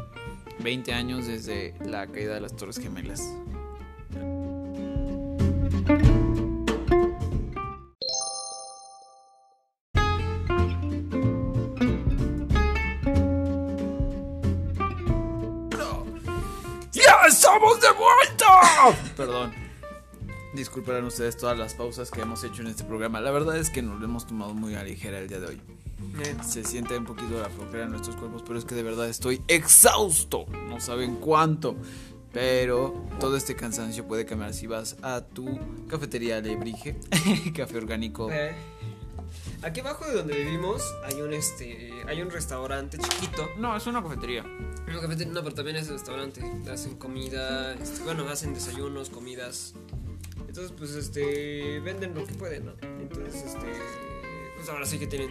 [0.63, 3.35] 20 años desde la caída de las Torres Gemelas.
[20.59, 23.21] Disculparán ustedes todas las pausas que hemos hecho en este programa.
[23.21, 25.61] La verdad es que nos lo hemos tomado muy a ligera el día de hoy.
[26.25, 29.09] Eh, Se siente un poquito la flojera en nuestros cuerpos, pero es que de verdad
[29.09, 30.47] estoy exhausto.
[30.69, 31.77] No saben cuánto.
[32.33, 36.97] Pero todo este cansancio puede cambiar si vas a tu cafetería Lebrige,
[37.57, 38.29] café orgánico.
[38.31, 38.53] eh,
[39.63, 43.49] Aquí abajo de donde vivimos hay un este hay un restaurante chiquito.
[43.59, 44.43] No, es una cafetería.
[44.43, 46.43] No, cafete- no, pero también es restaurante.
[46.71, 49.75] Hacen comida, este, bueno, hacen desayunos, comidas.
[50.49, 52.73] Entonces, pues, este, venden lo que pueden, ¿no?
[53.01, 53.67] Entonces, este,
[54.57, 55.29] pues ahora sí que tienen,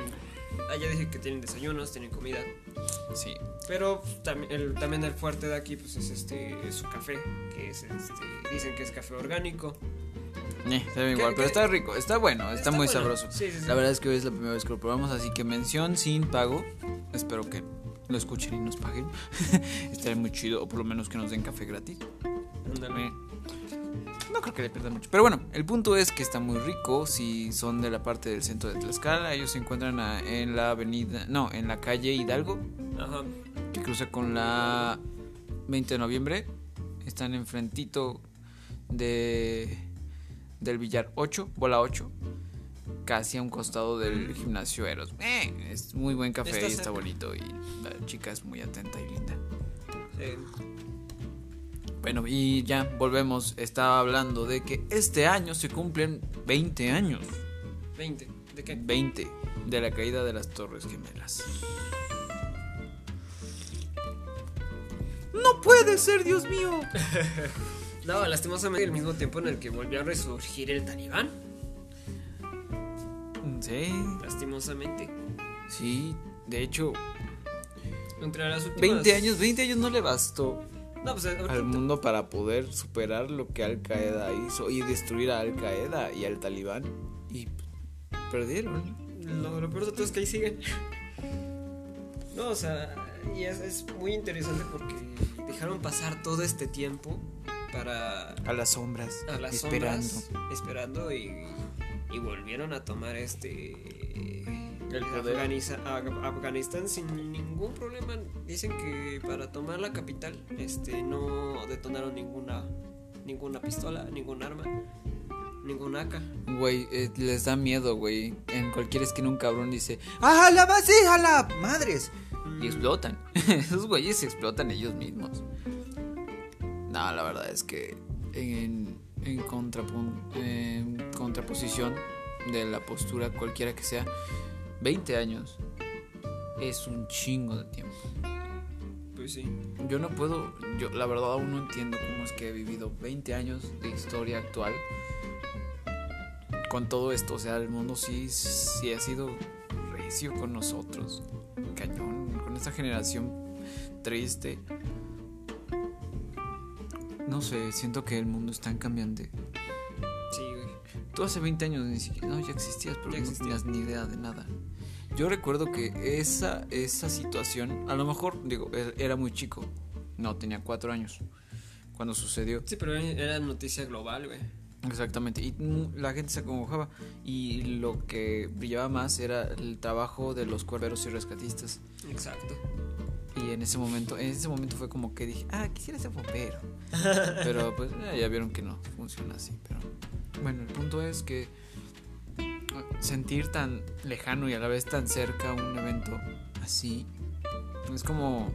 [0.70, 2.38] ah, ya dije que tienen desayunos, tienen comida.
[3.16, 3.34] Sí.
[3.68, 7.18] Pero también el, también el fuerte de aquí, pues, es este, es su café,
[7.56, 9.76] que es, este, dicen que es café orgánico.
[10.70, 12.92] Eh, sabe ¿Qué- igual, pero está rico, está bueno, está, muy bueno.
[12.92, 13.28] sabroso.
[13.32, 13.68] Sí, sí, sí.
[13.68, 15.98] La verdad es que hoy es la primera vez que lo probamos, así que mención
[15.98, 16.64] sin pago.
[17.14, 17.64] Espero que
[18.10, 19.08] lo escuchen y nos paguen.
[19.92, 21.98] Estaría muy chido, o por lo menos que nos den café gratis.
[22.66, 23.12] Ándale.
[24.34, 25.10] No creo que le pierda mucho.
[25.10, 27.06] Pero bueno, el punto es que está muy rico.
[27.08, 30.72] Si son de la parte del centro de Tlaxcala, ellos se encuentran a- en la
[30.72, 32.60] avenida, no, en la calle Hidalgo,
[33.00, 33.24] Ajá.
[33.74, 35.00] que cruza con la
[35.68, 36.46] 20 de noviembre.
[37.06, 38.20] Están enfrentito
[38.90, 39.78] de
[40.60, 42.10] del Villar 8, bola 8,
[43.06, 45.14] casi a un costado del gimnasio Eros.
[45.20, 47.40] Eh, es muy buen café Está y está bonito y
[47.84, 49.36] la chica es muy atenta y linda.
[50.18, 50.66] Sí.
[52.08, 53.54] Bueno, y ya volvemos.
[53.58, 57.20] Estaba hablando de que este año se cumplen 20 años.
[57.98, 58.30] 20.
[58.56, 58.78] ¿De qué?
[58.80, 59.28] 20
[59.66, 61.44] de la caída de las Torres Gemelas.
[65.34, 66.80] No puede ser, Dios mío.
[68.06, 71.30] No, lastimosamente el mismo tiempo en el que volvió a resurgir el talibán.
[73.60, 73.92] Sí,
[74.22, 75.10] Lastimosamente.
[75.68, 76.16] sí,
[76.48, 76.94] de hecho,
[78.22, 79.04] Entre las últimas...
[79.04, 80.64] 20 años, 20 años no le bastó
[81.08, 85.32] No, pues ahorita- al mundo para poder superar lo que Al Qaeda hizo y destruir
[85.32, 86.84] a Al Qaeda y al Talibán.
[87.32, 87.48] Y
[88.32, 88.96] perdieron.
[89.24, 90.60] Lo, lo peor de todo es que ahí siguen.
[92.36, 92.94] No, o sea,
[93.36, 94.96] y es, es muy interesante porque
[95.48, 97.20] dejaron pasar todo este tiempo
[97.74, 100.08] para A las sombras, a las esperando.
[100.08, 101.32] sombras, esperando y,
[102.14, 103.74] y volvieron a tomar este
[104.92, 105.36] El de poder.
[105.38, 108.16] Afganiza- Af- Afganistán sin ningún problema.
[108.46, 112.66] Dicen que para tomar la capital este, no detonaron ninguna,
[113.26, 114.64] ninguna pistola, ningún arma,
[115.66, 116.22] ningún AK.
[116.60, 118.34] Güey, eh, les da miedo, güey.
[118.48, 122.12] En cualquier esquina un cabrón dice, ¡Ah, la base, a la madres!
[122.62, 123.18] Y explotan.
[123.50, 125.44] Esos güeyes explotan ellos mismos.
[126.62, 127.98] No, la verdad es que
[128.34, 131.94] en, en, contrapun- en contraposición
[132.52, 134.06] de la postura cualquiera que sea,
[134.82, 135.58] 20 años
[136.62, 137.96] es un chingo de tiempo.
[139.16, 139.46] Pues sí.
[139.90, 143.34] Yo no puedo, yo la verdad aún no entiendo cómo es que he vivido 20
[143.34, 144.74] años de historia actual
[146.70, 147.36] con todo esto.
[147.36, 149.30] O sea, el mundo sí, sí ha sido
[149.92, 151.24] recio con nosotros.
[151.76, 153.32] Cañón, con esta generación
[154.04, 154.60] triste.
[157.28, 159.30] No sé, siento que el mundo está en cambiante.
[160.32, 160.68] Sí, güey.
[161.14, 163.44] Tú hace 20 años ni siquiera, no, ya existías, pero Ya no existía.
[163.58, 164.48] tenías ni idea de nada.
[165.18, 169.66] Yo recuerdo que esa, esa situación, a lo mejor, digo, e- era muy chico.
[170.16, 171.20] No, tenía cuatro años
[171.96, 172.62] cuando sucedió.
[172.66, 174.40] Sí, pero era noticia global, güey.
[174.88, 175.42] Exactamente.
[175.42, 175.56] Y
[175.96, 176.90] la gente se acongojaba.
[177.26, 181.80] Y lo que brillaba más era el trabajo de los cuerveros y rescatistas.
[182.08, 182.54] Exacto.
[183.36, 186.60] Y en ese momento, en ese momento fue como que dije, ah, quisiera ser bombero.
[187.44, 189.58] pero pues eh, ya vieron que no funciona así.
[189.68, 189.80] Pero
[190.44, 191.48] bueno, el punto es que
[193.00, 196.20] sentir tan lejano y a la vez tan cerca un evento
[196.62, 197.06] así
[197.94, 198.52] es como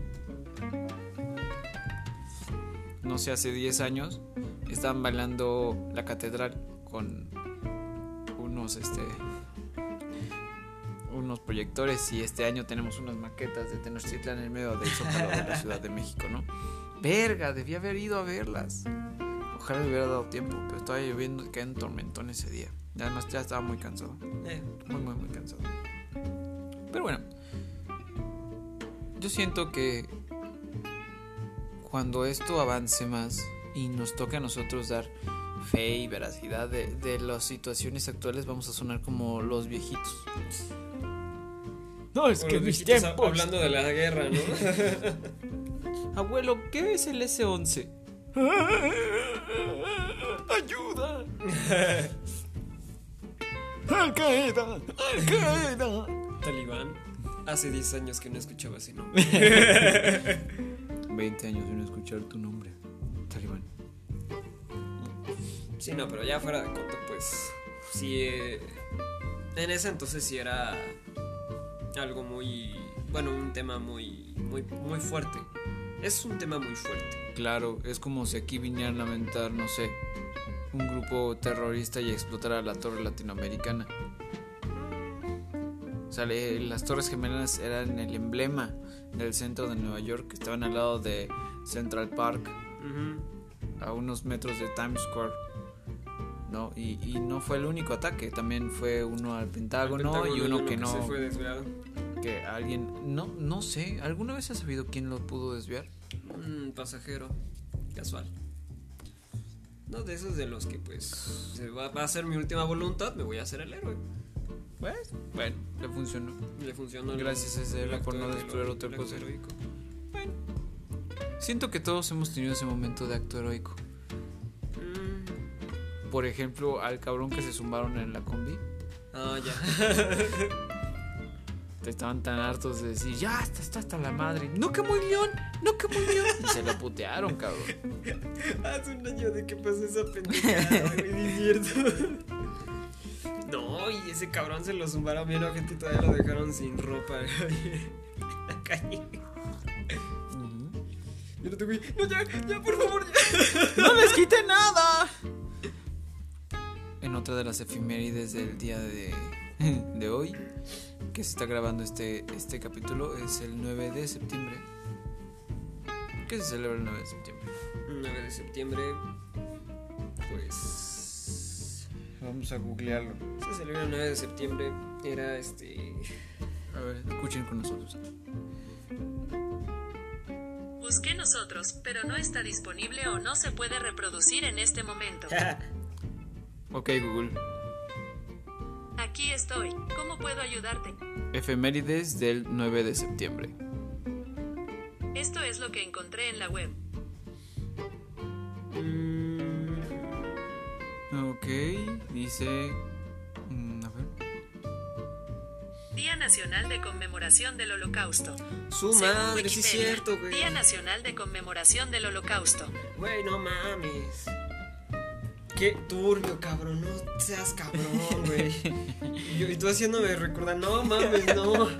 [3.02, 4.20] no sé, hace 10 años
[4.70, 6.60] estaban bailando la catedral
[6.90, 7.28] con
[8.38, 9.02] unos este
[11.12, 15.28] unos proyectores y este año tenemos unas maquetas de Tenochtitlan en el medio del zócalo
[15.28, 16.42] de la Ciudad de México, ¿no?
[17.02, 18.84] Verga, debía haber ido a verlas.
[19.56, 22.68] Ojalá hubiera dado tiempo, pero estaba lloviendo y quedé en tormentón ese día.
[23.00, 24.16] Además ya estaba muy cansado.
[24.46, 25.62] Eh, Muy, muy, muy cansado.
[26.92, 27.20] Pero bueno,
[29.18, 30.06] yo siento que
[31.90, 33.42] cuando esto avance más
[33.74, 35.06] y nos toque a nosotros dar
[35.70, 40.16] fe y veracidad de, de las situaciones actuales, vamos a sonar como los viejitos.
[42.14, 44.38] No, es los viejitos hab- hablando de la guerra, ¿no?
[46.20, 47.88] Abuelo, ¿qué es el S11?
[50.48, 51.24] ¡Ayuda!
[53.88, 54.74] ¡Al Qaeda!
[54.74, 56.06] ¡Al Qaeda!
[56.40, 56.94] Talibán.
[57.46, 59.22] Hace 10 años que no escuchaba ese nombre.
[61.10, 62.70] 20 años de no escuchar tu nombre,
[63.28, 63.62] Talibán.
[65.78, 67.50] Sí, no, pero ya fuera de coto, pues.
[67.92, 68.18] Sí.
[68.20, 68.60] eh,
[69.56, 70.76] en ese entonces sí era.
[71.96, 72.74] Algo muy.
[73.10, 74.32] Bueno, un tema muy.
[74.36, 75.38] Muy, muy fuerte.
[76.00, 77.32] Es un tema muy fuerte.
[77.34, 79.90] Claro, es como si aquí vinieran a aventar, no sé,
[80.72, 83.86] un grupo terrorista y explotara la torre latinoamericana.
[86.08, 88.70] O sea, le- las Torres Gemelas eran el emblema
[89.16, 91.28] del centro de Nueva York, que estaban al lado de
[91.64, 92.48] Central Park,
[93.80, 95.32] a unos metros de Times Square.
[96.50, 96.70] ¿No?
[96.76, 100.66] Y, y no fue el único ataque, también fue uno al Pentágono, Pentágono y uno
[100.66, 100.86] que no.
[100.86, 101.64] se fue desviado.
[102.22, 103.14] que alguien.
[103.14, 105.86] No, no sé, ¿alguna vez has sabido quién lo pudo desviar?
[106.34, 107.28] Un pasajero
[107.94, 108.30] casual.
[109.92, 111.04] No de esos de los que, pues.
[111.54, 113.94] Se va, va a ser mi última voluntad, me voy a hacer el héroe.
[114.80, 116.32] Pues, bueno, le funcionó.
[116.64, 117.12] Le funcionó.
[117.12, 119.16] el- Gracias a ese héroe por no destruir otra cosa.
[119.16, 119.48] heroico.
[121.38, 123.74] Siento que todos hemos tenido ese momento de acto heroico.
[124.76, 128.56] Mm, Por ejemplo, al cabrón que se zumbaron en la combi.
[129.12, 129.52] Ah, ya.
[131.86, 134.48] Estaban tan hartos de decir, ya, está, está hasta la madre.
[134.56, 135.30] No que muy león,
[135.62, 136.26] no que muy león.
[136.44, 137.62] Y se lo putearon, cabrón.
[138.64, 141.68] Hace un año de que pasó esa pendejada, güey, ni cierto.
[143.50, 146.78] No, y ese cabrón se lo zumbaron bien a gente y todavía lo dejaron sin
[146.78, 147.82] ropa, güey.
[148.48, 149.02] La calle.
[151.42, 153.82] Y el otro güey, no, ya, ya, por favor, ya.
[153.82, 155.06] ¡No les quite nada!
[157.02, 159.14] En otra de las efemérides del día de,
[159.96, 160.34] de hoy,
[161.12, 164.56] que se está grabando este, este capítulo, es el 9 de septiembre.
[166.28, 167.52] ¿Qué se celebra el 9 de septiembre?
[167.88, 168.82] 9 de septiembre,
[170.30, 171.88] pues.
[172.20, 173.14] Vamos a googlearlo.
[173.40, 174.72] Se celebra el 9 de septiembre.
[175.04, 175.94] Era este.
[176.74, 177.98] A ver, escuchen con nosotros.
[180.80, 185.28] Busqué nosotros, pero no está disponible o no se puede reproducir en este momento.
[186.74, 187.51] Ok, Google.
[189.12, 189.68] Aquí estoy.
[189.94, 190.94] ¿Cómo puedo ayudarte?
[191.34, 193.50] Efemérides del 9 de septiembre.
[195.14, 196.70] Esto es lo que encontré en la web.
[198.72, 199.68] Mm,
[201.28, 201.46] Ok,
[202.14, 202.70] dice...
[203.50, 204.06] mm, a ver.
[205.94, 208.34] Día Nacional de Conmemoración del Holocausto.
[208.70, 210.32] Su Según madre, sí es cierto, güey.
[210.36, 212.66] Día Nacional de Conmemoración del Holocausto.
[212.96, 214.24] Güey, no mames.
[215.62, 216.80] Qué turbio, cabrón.
[216.80, 217.86] No seas cabrón,
[218.26, 218.48] güey.
[219.16, 221.68] Y, yo- y tú haciéndome recordar, no mames, no.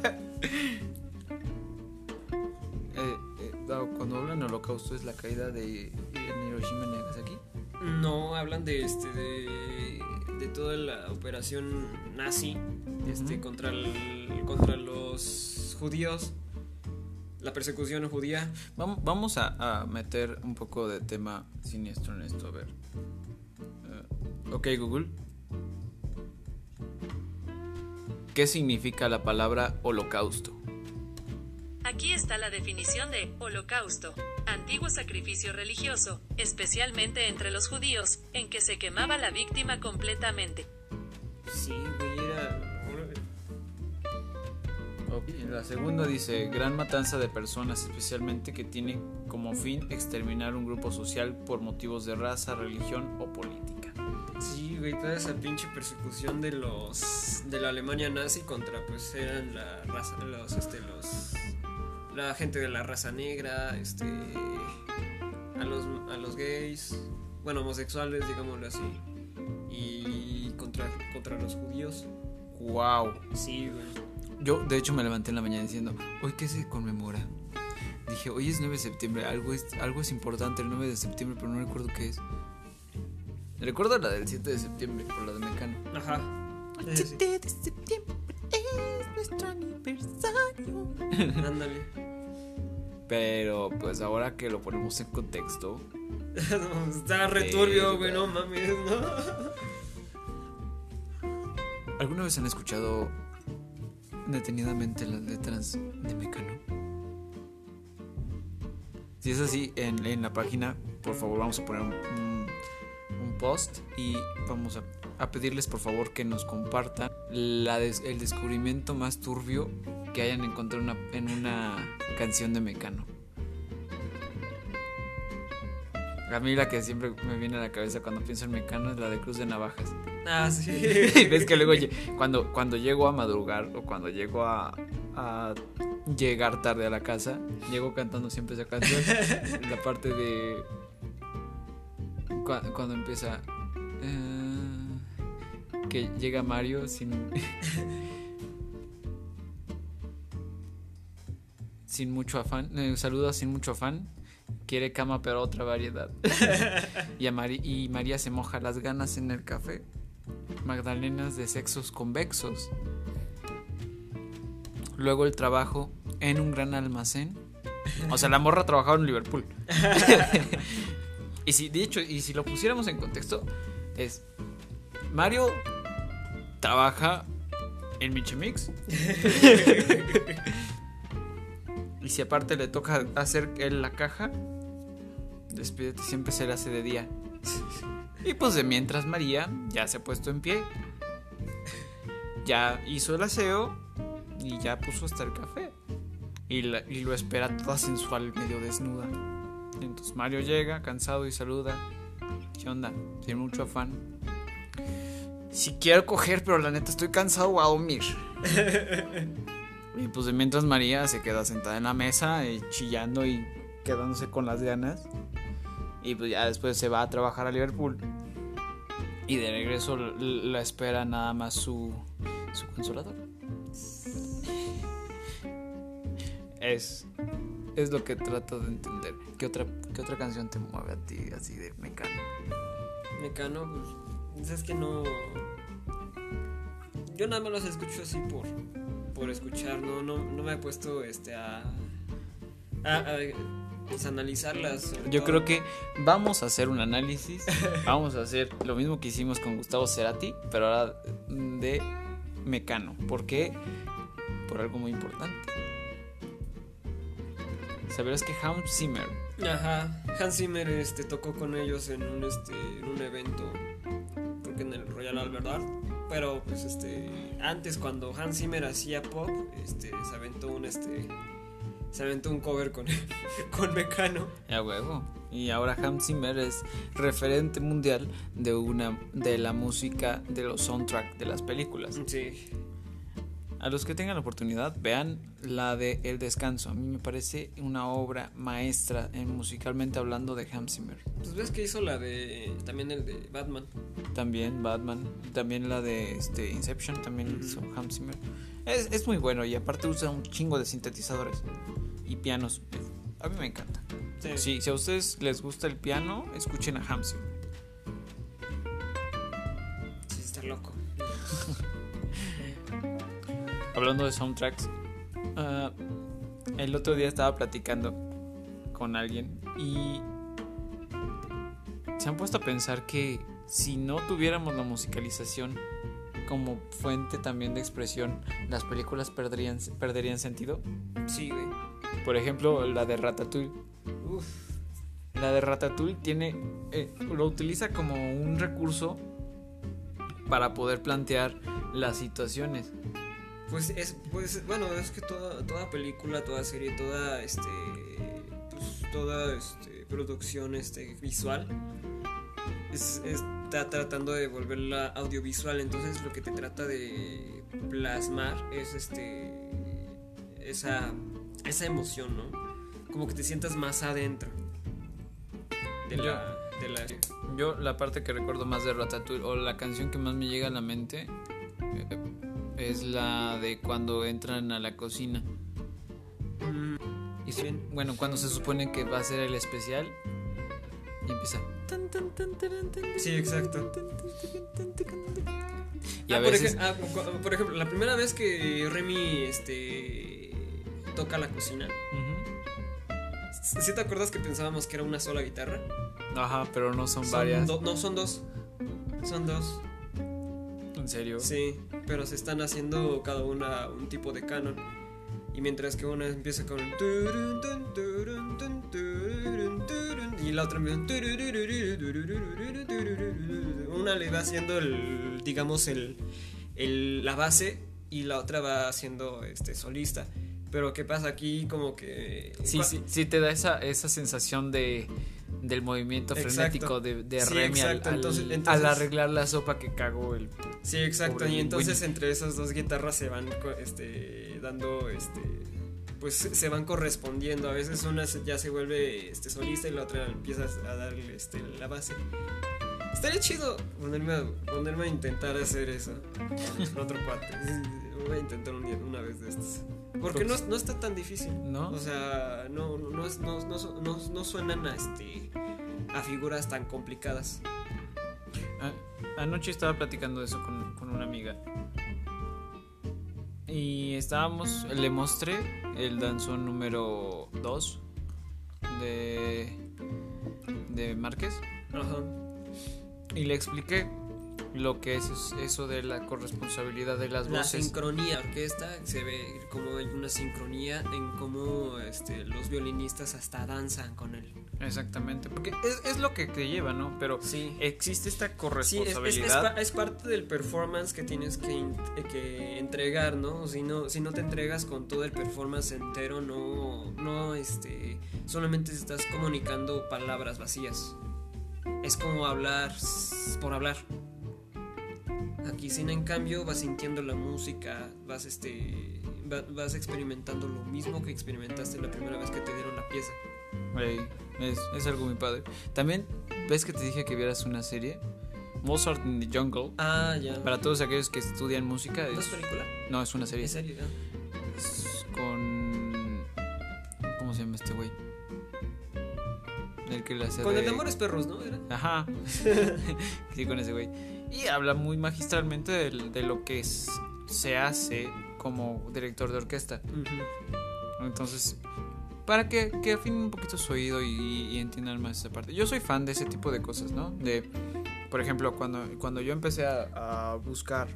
[2.95, 3.53] Eh, eh,
[3.97, 7.39] cuando hablan de holocausto es la caída de en Hiroshima y Nagasaki.
[8.01, 10.01] No, hablan de este de,
[10.39, 12.57] de toda la operación nazi
[13.09, 16.33] este contra el, contra los judíos.
[17.41, 18.49] La persecución judía.
[18.76, 22.68] Vam- Vamos a, a meter un poco de tema siniestro en esto, a ver.
[24.53, 25.07] Ok, Google.
[28.34, 30.53] ¿Qué significa la palabra holocausto?
[31.84, 34.14] Aquí está la definición de holocausto,
[34.46, 40.66] antiguo sacrificio religioso, especialmente entre los judíos, en que se quemaba la víctima completamente.
[41.53, 42.72] Sí, güey, era
[45.12, 48.98] Ok, La segunda dice, gran matanza de personas, especialmente que tiene
[49.28, 53.82] como fin exterminar un grupo social por motivos de raza, religión o política.
[54.83, 59.80] Güey, toda esa pinche persecución de los de la Alemania nazi contra pues eran la
[59.85, 61.35] raza los este los
[62.16, 64.05] la gente de la raza negra, este
[65.61, 66.99] a los a los gays,
[67.45, 68.80] bueno, homosexuales, digámoslo así.
[69.70, 72.09] Y contra contra los judíos.
[72.59, 73.14] ¡Wow!
[73.35, 73.85] Sí, güey.
[74.41, 77.24] Yo, de hecho, me levanté en la mañana diciendo, ¿hoy qué se conmemora?
[78.09, 81.39] Dije, hoy es 9 de septiembre, algo es, algo es importante el 9 de septiembre,
[81.41, 82.18] pero no recuerdo qué es.
[83.63, 85.79] Recuerdo la del 7 de septiembre, por la de Mecano.
[85.95, 86.21] Ajá.
[86.87, 87.15] El Sí, sí.
[87.19, 88.17] 7 de septiembre
[88.51, 90.89] es nuestro aniversario.
[91.47, 91.87] Ándale.
[93.09, 95.81] Pero, pues ahora que lo ponemos en contexto,
[96.91, 98.73] Está returbio, güey, no mames, no.
[102.01, 103.09] ¿alguna vez han escuchado
[104.27, 106.59] detenidamente las letras de Mecano?
[109.21, 111.93] Si es así, en, en la página, por favor, vamos a poner un
[113.43, 114.16] post y
[114.49, 114.82] vamos a,
[115.22, 119.68] a pedirles, por favor, que nos compartan la des- el descubrimiento más turbio
[120.14, 121.76] que hayan encontrado una- en una
[122.16, 123.05] canción de Mecano.
[126.32, 128.99] A mí la que siempre me viene a la cabeza cuando pienso en Mecano es
[128.99, 129.93] la de Cruz de Navajas.
[130.26, 130.70] Ah, sí.
[131.16, 131.72] Y ves que luego
[132.16, 134.72] cuando, cuando llego a madrugar o cuando llego a,
[135.16, 135.53] a
[136.16, 137.38] llegar tarde a la casa,
[137.70, 139.03] llego cantando siempre esa canción.
[139.70, 140.57] la parte de
[142.45, 143.40] cua- cuando empieza
[144.03, 144.88] eh,
[145.88, 147.11] que llega Mario sin
[151.86, 154.09] sin mucho afán, eh, saluda sin mucho afán.
[154.66, 156.11] Quiere cama pero otra variedad.
[157.18, 159.82] y, a Mari- y María se moja las ganas en el café.
[160.64, 162.70] Magdalenas de sexos convexos.
[164.97, 165.90] Luego el trabajo
[166.20, 167.36] en un gran almacén.
[168.11, 169.45] O sea, la morra trabajaba en Liverpool.
[171.45, 173.45] y si, de hecho, y si lo pusiéramos en contexto,
[173.97, 174.24] es
[175.12, 175.51] Mario
[176.61, 177.24] trabaja
[178.01, 178.70] en Michemix.
[182.01, 184.30] y si aparte le toca hacer él la caja,
[185.51, 187.09] despídete, siempre se le hace de día.
[188.24, 190.62] Y pues de mientras María ya se ha puesto en pie,
[192.45, 193.76] ya hizo el aseo
[194.40, 195.72] y ya puso hasta el café.
[196.49, 199.09] Y, la- y lo espera toda sensual, medio desnuda.
[199.85, 201.76] Entonces Mario llega, cansado, y saluda.
[202.59, 202.93] ¿Qué onda?
[203.24, 203.93] Sin mucho afán.
[205.51, 208.03] Si quiero coger, pero la neta estoy cansado, a dormir.
[209.97, 213.45] y pues de mientras María se queda sentada en la mesa, eh, chillando y
[213.85, 215.09] quedándose con las ganas.
[216.03, 217.99] Y pues ya después se va a trabajar a Liverpool.
[219.26, 221.93] Y de regreso la espera nada más su,
[222.53, 223.14] su consolador.
[226.61, 227.07] Es,
[227.77, 229.14] es lo que trato de entender.
[229.39, 232.20] ¿Qué otra, ¿Qué otra canción te mueve a ti así de mecano?
[233.20, 233.70] Mecano,
[234.35, 235.03] pues, es que no.
[237.16, 238.47] Yo nada más los escucho así por,
[239.14, 241.62] por escuchar, no, no, no me he puesto este a.
[242.85, 243.16] a, a,
[243.89, 244.93] pues, analizarlas.
[245.11, 245.25] Yo todo.
[245.25, 245.62] creo que
[246.05, 247.45] vamos a hacer un análisis.
[247.85, 250.95] Vamos a hacer lo mismo que hicimos con Gustavo Cerati, pero ahora
[251.29, 251.83] de
[252.45, 252.95] Mecano.
[253.09, 253.53] ¿Por qué?
[254.49, 255.51] Por algo muy importante.
[257.95, 259.07] Sabrás que Hans Zimmer
[259.43, 263.53] Ajá, Hans Zimmer este, tocó con ellos en un, este, en un evento,
[264.43, 265.64] creo que en el Royal Albert Art,
[266.09, 269.30] pero pues este, antes cuando Hans Zimmer hacía pop,
[269.64, 271.09] este, se aventó un, este,
[271.90, 272.86] se aventó un cover con,
[273.51, 274.28] con Mecano.
[274.49, 275.03] A huevo.
[275.30, 276.62] Y ahora Hans Zimmer es
[276.95, 281.99] referente mundial de una de la música de los soundtracks de las películas.
[282.07, 282.51] Sí,
[283.63, 286.69] A los que tengan la oportunidad, vean la de El Descanso.
[286.69, 290.99] A mí me parece una obra maestra en musicalmente hablando de Hans Zimmer.
[291.19, 292.53] Pues ves que hizo la de.
[292.67, 293.67] También el de Batman.
[294.15, 297.45] También Batman, también la de este, Inception, también Ujú.
[297.45, 298.17] hizo Hans Zimmer.
[298.67, 301.45] Es, es muy bueno y aparte usa un chingo de sintetizadores
[302.05, 302.63] y pianos.
[303.21, 303.81] A mí me encanta.
[304.35, 307.33] Sí, si a ustedes les gusta el piano, escuchen a Hans Zimmer.
[310.09, 310.73] Sí, está loco.
[313.75, 314.68] Hablando de soundtracks,
[315.37, 315.70] ah,
[316.59, 317.95] el otro día estaba platicando
[318.73, 320.01] con alguien y
[321.99, 325.59] se han puesto a pensar que si no tuviéramos la musicalización
[326.29, 330.61] como fuente también de expresión, las películas perderían, perderían sentido.
[331.07, 331.47] Sí, güey.
[332.05, 333.53] Por ejemplo, la de Ratatouille.
[334.09, 334.27] Uf.
[335.14, 336.35] La de Ratatouille tiene,
[336.73, 338.99] eh, lo utiliza como un recurso
[340.29, 341.39] para poder plantear
[341.73, 342.73] las situaciones.
[343.53, 347.42] Pues es, pues, bueno, es que toda, toda película, toda serie, toda, este,
[348.50, 351.46] pues, toda, este, producción, este, visual,
[352.72, 359.30] es- está tratando de volverla audiovisual, entonces lo que te trata de plasmar es, este,
[360.40, 360.90] esa,
[361.44, 362.32] esa emoción, ¿no?
[362.90, 364.30] Como que te sientas más adentro
[365.90, 366.86] de la, de la
[367.36, 370.46] Yo la parte que recuerdo más de Ratatouille o la canción que más me llega
[370.46, 371.07] a la mente
[371.61, 371.86] eh,
[372.63, 375.23] es la de cuando entran a la cocina.
[377.27, 377.69] Y Bien.
[377.73, 379.87] bueno, cuando se supone que va a ser el especial
[381.09, 381.41] y empieza.
[382.99, 383.73] Sí, exacto.
[386.07, 386.35] Y Ah, a por,
[387.33, 390.31] ah, ejemplo, la primera vez que Remy este
[390.95, 393.61] toca la cocina, Ujú.
[393.63, 395.61] ¿sí te acuerdas que pensábamos que era una sola guitarra?
[396.17, 397.47] Ajá, pero no son, Son varias.
[397.47, 398.23] no, son dos.
[399.05, 399.61] Son dos.
[400.83, 401.20] ¿En serio?
[401.20, 404.57] Sí, pero se están haciendo cada una un tipo de canon.
[405.33, 406.59] Y mientras que una empieza con
[410.20, 410.59] y la otra
[413.68, 415.97] una le va haciendo el digamos el,
[416.57, 420.09] el la base y la otra va haciendo este solista.
[420.51, 424.89] Pero qué pasa aquí como que Sí, sí, sí te da esa, esa sensación de
[425.43, 426.34] del movimiento Exacto.
[426.34, 430.14] frenético de, de Sí, Remy al- al, Entonces- al entonces- arreglar la sopa que cagó
[430.14, 430.30] el
[430.62, 431.26] Sí, exacto.
[431.26, 431.86] Y entonces Winnie.
[431.88, 433.28] entre esas dos guitarras se van
[433.61, 435.20] este, dando, este,
[436.01, 437.51] pues se van correspondiendo.
[437.51, 441.40] A veces una ya se vuelve este, solista y la otra empieza a darle este,
[441.59, 441.95] la base.
[442.93, 445.93] Estaría chido ponerme a, ponerme a intentar hacer eso
[446.78, 447.26] otro cuate.
[448.07, 449.61] Voy a intentar un día, una vez de estos.
[450.01, 451.32] Porque no, no está tan difícil.
[451.53, 451.70] ¿No?
[451.70, 455.30] O sea, no, no, no, es- no, no, su- no, no suenan a, este,
[455.95, 457.40] a figuras tan complicadas.
[458.61, 461.36] A- Anoche estaba platicando eso con, con una amiga.
[463.47, 465.36] Y estábamos, le mostré
[465.76, 467.80] el danzón número 2
[468.80, 469.53] de,
[470.70, 471.34] de Márquez.
[471.74, 471.99] Ajá.
[473.14, 473.86] Y le expliqué
[474.55, 477.64] lo que es es- eso de la corresponsabilidad de las La voces.
[477.64, 483.94] sincronía orquesta se ve como hay una sincronía en cómo este, los violinistas hasta danzan
[483.94, 484.32] con él.
[484.61, 486.96] Exactamente, porque es, es lo que te lleva, ¿no?
[487.00, 487.57] Pero Sí.
[487.61, 489.55] existe esta Sí, es, es- es corresponsabilidad.
[489.55, 491.64] pa- es parte del performance que tienes que,
[492.11, 493.48] que entregar, ¿no?
[493.48, 498.70] Si no si no te entregas con todo el performance entero, no no este solamente
[498.72, 500.95] estás comunicando palabras vacías.
[501.83, 502.72] Es como hablar
[503.41, 503.76] por hablar.
[505.53, 509.00] Aquí sin en cambio vas sintiendo la música, vas este
[509.30, 513.12] va- vas experimentando lo mismo que experimentaste la primera vez que te dieron la pieza.
[513.78, 514.00] Ey,
[514.40, 515.42] es, es algo muy padre.
[515.74, 516.07] También,
[516.49, 517.99] ¿ves que te dije que vieras una serie?
[518.62, 519.72] Mozart in the Jungle.
[519.78, 520.42] Ah, ya.
[520.42, 522.04] Para todos aquellos que estudian música.
[522.04, 522.62] ¿No Es, es película?
[522.90, 523.44] no, es una serie.
[523.46, 523.76] ¿En serio?
[523.82, 524.38] Ah.
[524.57, 526.22] Es con.
[527.18, 527.90] ¿Cómo se llama este güey?
[529.90, 531.42] El que le hace Con de- el de Amores Perros, ¿no?
[531.42, 531.58] Era.
[531.68, 532.07] Ajá.
[533.34, 533.88] sí, con ese güey.
[534.33, 536.88] Y habla muy magistralmente de, lo que es-
[537.26, 539.80] se hace como director de orquesta.
[541.00, 541.57] Entonces,
[542.26, 544.09] para que, que afinen un poquito su oído y,
[544.53, 545.54] y entiendan más esa parte.
[545.54, 547.11] Yo soy fan de ese tipo de cosas, ¿no?
[547.11, 547.42] De,
[548.11, 550.88] por ejemplo, cuando, cuando yo empecé a, a buscar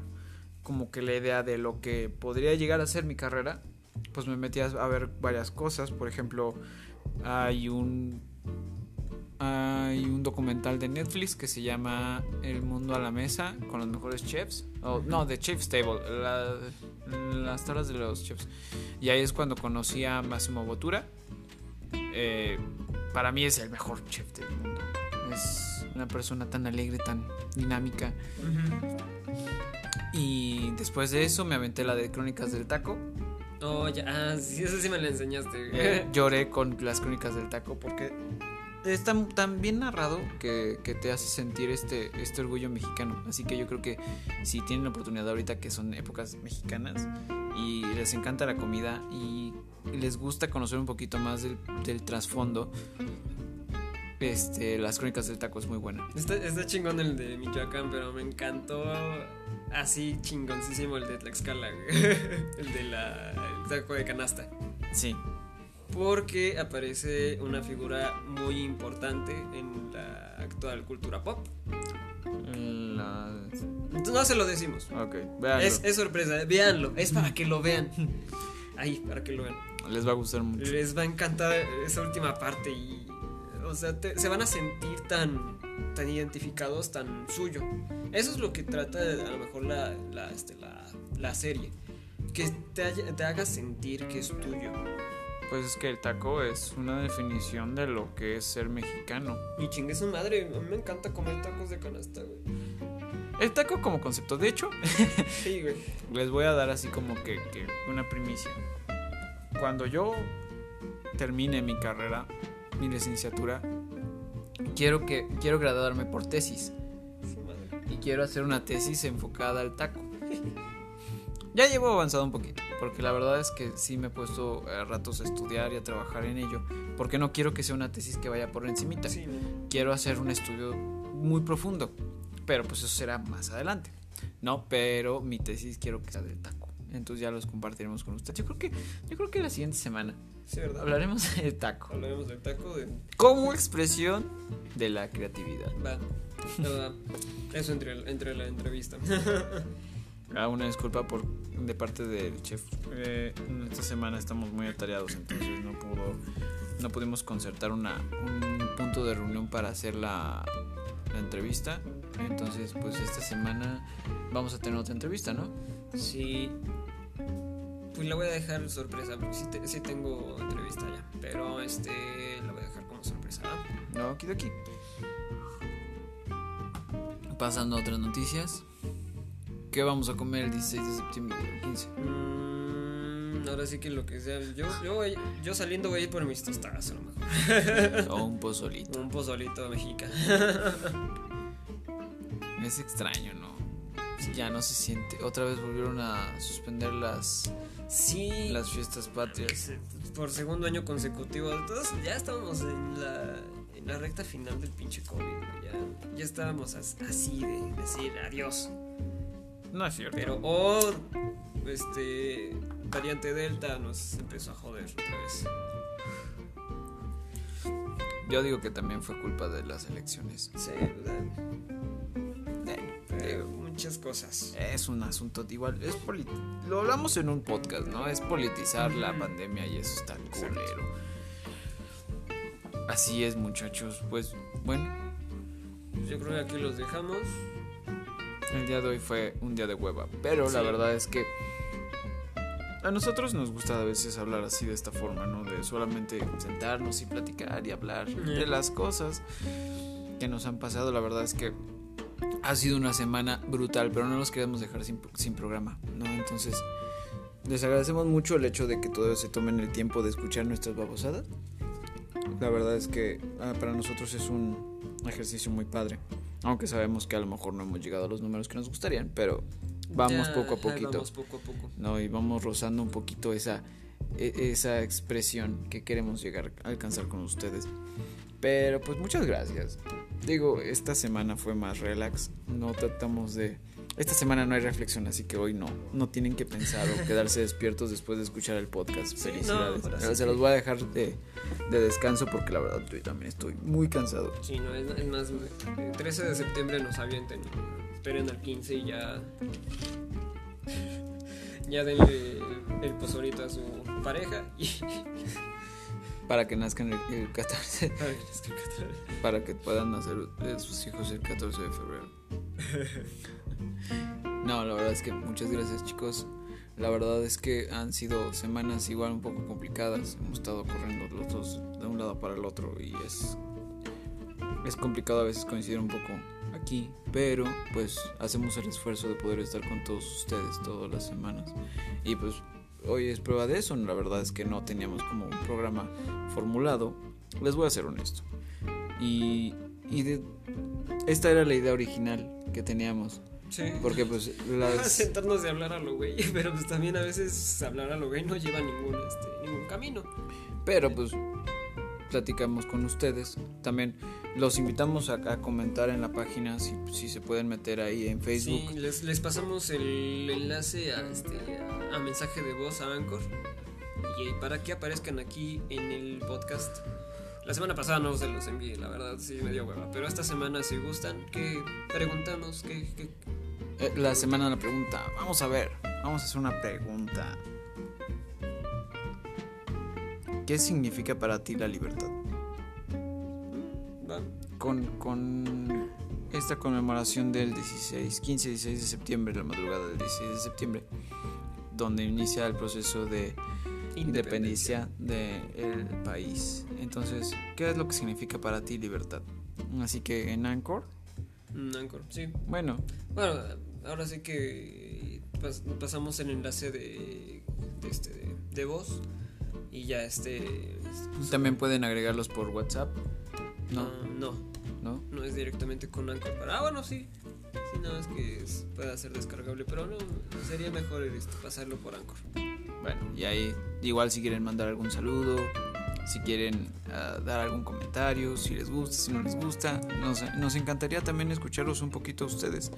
[0.63, 3.63] como que la idea de lo que podría llegar a ser mi carrera,
[4.13, 5.91] pues me metí a ver varias cosas.
[5.91, 6.55] Por ejemplo,
[7.25, 8.23] hay un
[9.39, 13.89] hay un documental de Netflix que se llama El mundo a la mesa con los
[13.89, 14.65] mejores chefs.
[14.83, 16.57] O, no, The Chef's Table, la-
[17.35, 18.49] las tablas de los chefs.
[19.01, 21.07] Y ahí es cuando conocí a Massimo Bottura.
[21.93, 22.59] Eh,
[23.13, 24.81] para mí es el mejor chef del mundo.
[25.33, 28.13] Es una persona tan alegre, tan dinámica.
[30.13, 32.97] Y después de eso me aventé la de Crónicas del Taco.
[33.63, 35.71] Oh, ya, ah, sí, eso sí me la enseñaste.
[35.73, 38.13] Eh, lloré con las Crónicas del Taco porque
[38.87, 43.23] está tan bien narrado que, que te hace sentir este, este orgullo mexicano.
[43.29, 43.99] Así que yo creo que
[44.43, 47.07] si tienen la oportunidad ahorita que son épocas mexicanas
[47.57, 49.53] y les encanta la comida y
[49.93, 52.71] les gusta conocer un poquito más del, del trasfondo,
[54.21, 56.09] este, las Crónicas del Taco es muy buena.
[56.15, 58.85] Está, está chingón el de Michoacán, pero me encantó
[59.73, 61.69] así chingoncísimo el de Tlaxcala.
[62.59, 64.49] El de la el taco de canasta.
[64.93, 65.15] Sí,
[65.93, 71.47] Porque aparece una figura muy importante en la actual cultura pop.
[72.55, 73.33] la...
[73.53, 74.89] Entonces no se lo decimos.
[74.91, 75.65] Ok, véanlo.
[75.65, 76.93] Es, es sorpresa, véanlo.
[76.97, 77.91] Es para que lo vean.
[78.77, 79.55] Ahí, para que lo vean.
[79.89, 80.71] Les va a gustar mucho.
[80.71, 81.53] Les va a encantar
[81.87, 83.07] esa última parte y.
[83.65, 85.59] O sea, te- se van a sentir tan,
[85.95, 87.61] tan identificados, tan suyo.
[88.13, 90.85] Eso es lo que trata de, a lo mejor la, la, este, la,
[91.19, 91.71] la serie.
[92.33, 94.73] Que te, te haga sentir que es tuyo.
[95.51, 99.37] Pues es que el taco es una definición de lo que es ser mexicano.
[99.59, 102.39] Y chingue su madre, a mí me encanta comer tacos de canasta, güey.
[103.41, 104.71] El taco como concepto, de hecho,
[105.43, 105.77] Sí, güey.
[106.13, 108.51] les voy a dar así como que, que una primicia.
[109.61, 110.15] Cuando yo
[111.17, 112.27] termine mi carrera,
[112.81, 113.63] mi licenciatura,
[114.75, 116.73] quiero que quiero graduarme por tesis
[117.23, 117.83] Su madre.
[117.91, 120.01] y quiero hacer una tesis enfocada al taco.
[121.55, 124.85] Ya llevo avanzado un poquito, porque la verdad es que sí me he puesto a
[124.85, 126.63] ratos a estudiar y a trabajar en ello,
[126.97, 129.09] porque no quiero que sea una tesis que vaya por encimita.
[129.09, 129.27] Sí,
[129.71, 131.91] quiero hacer un estudio muy profundo,
[132.45, 133.91] pero pues eso será más adelante.
[134.41, 136.69] No, pero mi tesis quiero que sea del taco.
[136.93, 138.39] Entonces ya los compartiremos con ustedes.
[138.39, 138.71] Yo creo que
[139.09, 140.15] yo creo que la siguiente semana
[140.47, 140.83] Sí, ¿verdad?
[140.83, 142.87] hablaremos del taco Hablaremos del taco de.
[143.17, 144.25] como expresión
[144.77, 145.73] de la creatividad.
[145.85, 145.99] Va.
[147.53, 148.97] Eso entre, entre la entrevista.
[150.35, 152.63] Ah, una disculpa por de parte del chef.
[152.93, 153.33] Eh,
[153.71, 156.15] esta semana estamos muy atareados, entonces no pudo
[156.81, 160.45] no pudimos concertar una, un punto de reunión para hacer la,
[161.13, 161.81] la entrevista.
[162.19, 163.87] Entonces, pues esta semana
[164.33, 165.49] vamos a tener otra entrevista, ¿no?
[165.95, 166.51] Sí.
[167.95, 171.11] Pues la voy a dejar sorpresa, porque sí, te- sí tengo entrevista ya.
[171.21, 173.41] Pero este la voy a dejar como sorpresa.
[173.45, 173.99] ¿va?
[173.99, 174.49] No, aquí de aquí.
[177.39, 178.65] Pasando a otras noticias.
[179.77, 181.37] ¿Qué vamos a comer el 16 de septiembre?
[181.55, 181.89] el 15.
[181.99, 184.41] Mm, ahora sí que lo que sea.
[184.55, 185.03] Yo, yo,
[185.45, 188.09] yo saliendo voy a ir por mis tostadas a lo mejor.
[188.11, 188.99] O un pozolito.
[188.99, 190.15] Un pozolito mexicano.
[192.65, 193.55] Es extraño, ¿no?
[194.35, 195.23] Ya no se siente.
[195.23, 197.53] Otra vez volvieron a suspender las,
[197.87, 198.49] Sí.
[198.49, 199.73] las fiestas patrias.
[200.15, 201.51] Por segundo año consecutivo.
[201.67, 203.37] Todos ya estábamos en la,
[203.77, 205.21] en la recta final del pinche COVID.
[205.23, 208.71] Ya, ya estábamos as- así de decir adiós.
[209.77, 210.17] No es cierto.
[210.17, 210.81] Pero, oh,
[211.67, 212.51] este,
[212.85, 215.45] variante Delta nos empezó a joder otra vez.
[218.31, 220.51] Yo digo que también fue culpa de las elecciones.
[220.57, 221.21] Sí, ¿verdad?
[223.19, 224.57] Pero muchas cosas.
[224.59, 225.95] Es un asunto igual, es
[226.67, 228.07] lo hablamos en un podcast, ¿no?
[228.07, 230.97] Es politizar la pandemia y eso está culero.
[232.89, 234.03] Así es, muchachos.
[234.09, 234.35] Pues
[234.65, 234.87] bueno,
[236.09, 237.19] Yo creo que aquí los dejamos.
[238.55, 240.67] El día de hoy fue un día de hueva, pero la Sí.
[240.67, 241.25] verdad es que
[242.83, 245.43] a nosotros nos gusta a veces hablar así de esta forma, ¿no?
[245.45, 249.23] De solamente sentarnos y platicar y hablar de las cosas
[250.21, 250.93] que nos han pasado.
[250.93, 251.53] La verdad es que
[252.43, 256.07] ha sido una semana brutal, pero no nos queremos dejar sin, sin programa, ¿no?
[256.07, 256.55] Entonces,
[257.49, 260.77] les agradecemos mucho el hecho de que todos se tomen el tiempo de escuchar nuestras
[260.77, 261.27] babosadas.
[262.41, 264.79] La verdad es que ah, para nosotros es un
[265.09, 265.99] ejercicio muy padre.
[266.47, 269.11] Aunque sabemos que a lo mejor no hemos llegado a los números que nos gustarían,
[269.15, 269.43] pero
[269.91, 270.91] vamos Ya, poco a poquito.
[270.93, 271.71] Vamos poco a poco.
[271.77, 271.99] ¿no?
[272.01, 273.63] Y vamos rozando un poquito esa,
[274.17, 277.67] e- esa expresión que queremos llegar a alcanzar con ustedes.
[278.41, 279.79] Pero pues muchas gracias.
[280.27, 282.31] Digo, esta semana fue más relax.
[282.47, 283.59] No tratamos de...
[283.97, 285.67] Esta semana no hay reflexión, así que hoy no.
[285.95, 289.17] No tienen que pensar o quedarse despiertos después de escuchar el podcast.
[289.17, 289.85] Sí, Felicidades.
[289.85, 291.17] no, se que- los voy a dejar de,
[291.71, 294.35] de descanso porque la verdad yo también estoy muy cansado.
[294.43, 295.33] Sí, no, es, es más,
[295.79, 297.41] el 13 de septiembre nos avienten.
[297.95, 299.23] Esperen al 15 y ya.
[301.69, 302.43] Ya denle el,
[302.85, 303.63] el pozolito a su
[304.05, 304.69] pareja y.
[306.29, 307.89] Para que nazcan el, el 14.
[307.91, 308.89] Para que les caiga atrás.
[309.23, 312.11] para que puedan nacer eh, sus hijos el 14 de febrero.
[314.45, 316.27] No, la verdad es que muchas gracias chicos.
[316.77, 320.19] La verdad es que han sido semanas igual un poco complicadas.
[320.21, 323.39] Hemos estado corriendo los dos de un lado para el otro y es
[324.67, 326.09] es complicado a veces coincidir un poco
[326.53, 331.53] aquí, pero pues hacemos el esfuerzo de poder estar con todos ustedes todas las semanas.
[332.05, 332.43] Y pues
[332.87, 335.89] hoy es prueba de eso, la verdad es que no teníamos como un programa
[336.35, 336.95] formulado.
[337.41, 338.23] Les voy a ser honesto.
[339.01, 339.55] Y,
[339.91, 340.21] y
[341.07, 343.21] esta era la idea original que teníamos.
[343.49, 343.65] Sí.
[343.81, 344.93] Porque pues las...
[344.93, 348.25] Sentarnos de hablar a lo güey, pero pues también a veces hablar a lo güey
[348.25, 350.03] no lleva ningún, este, ningún camino.
[350.65, 351.13] Pero pues
[352.11, 353.37] platicamos con ustedes.
[353.63, 353.97] También
[354.37, 358.21] los invitamos a, a comentar en la página si, si se pueden meter ahí en
[358.21, 358.71] Facebook.
[358.71, 363.21] Sí, les, les pasamos el enlace a, este, a, a mensaje de voz a Anchor
[364.19, 366.79] y para que aparezcan aquí en el podcast.
[367.47, 369.89] La semana pasada no se los envié, la verdad, sí me dio hueva.
[369.93, 373.09] Pero esta semana, si gustan, que preguntanos, que, que
[373.79, 375.01] Eh, la semana de la pregunta.
[375.17, 375.71] Vamos a ver.
[376.03, 377.39] Vamos a hacer una pregunta.
[380.45, 382.09] ¿Qué significa para ti la libertad?
[384.11, 384.21] va.
[384.59, 385.91] Con, con
[386.33, 390.83] esta conmemoración del 16, 15, 16 de septiembre, la madrugada del 16 de septiembre,
[391.77, 393.35] donde inicia el proceso de
[393.97, 396.65] independencia del país.
[396.79, 399.23] Entonces, ¿qué es lo que significa para ti libertad?
[399.81, 400.85] Así que en Anchor,
[401.55, 402.27] Mm, Anchor, sí.
[402.47, 402.77] bueno,
[403.15, 403.35] Bueno,
[403.87, 407.43] ahora sí que pas- pasamos el enlace de,
[407.81, 409.01] de, este, de, de voz
[409.73, 410.77] y ya este...
[411.17, 412.95] pues, también pueden agregarlos por WhatsApp,
[413.71, 413.83] ¿no?
[413.83, 414.35] ah, no,
[414.83, 415.03] ¿No?
[415.11, 416.33] no es directamente con Anchor.
[416.39, 417.09] Para, ah, bueno, sí.
[417.73, 419.97] Sí, no, es que es- pueda ser descargable, pero no,
[420.47, 422.17] sería mejor este, pasarlo por Anchor.
[422.87, 423.53] Bueno, y ahí
[423.83, 425.39] igual si quieren mandar algún saludo,
[426.07, 430.55] si quieren ah, dar algún comentario, si les gusta, si no les gusta, nos, nos
[430.55, 432.71] encantaría también escucharlos un poquito a ustedes,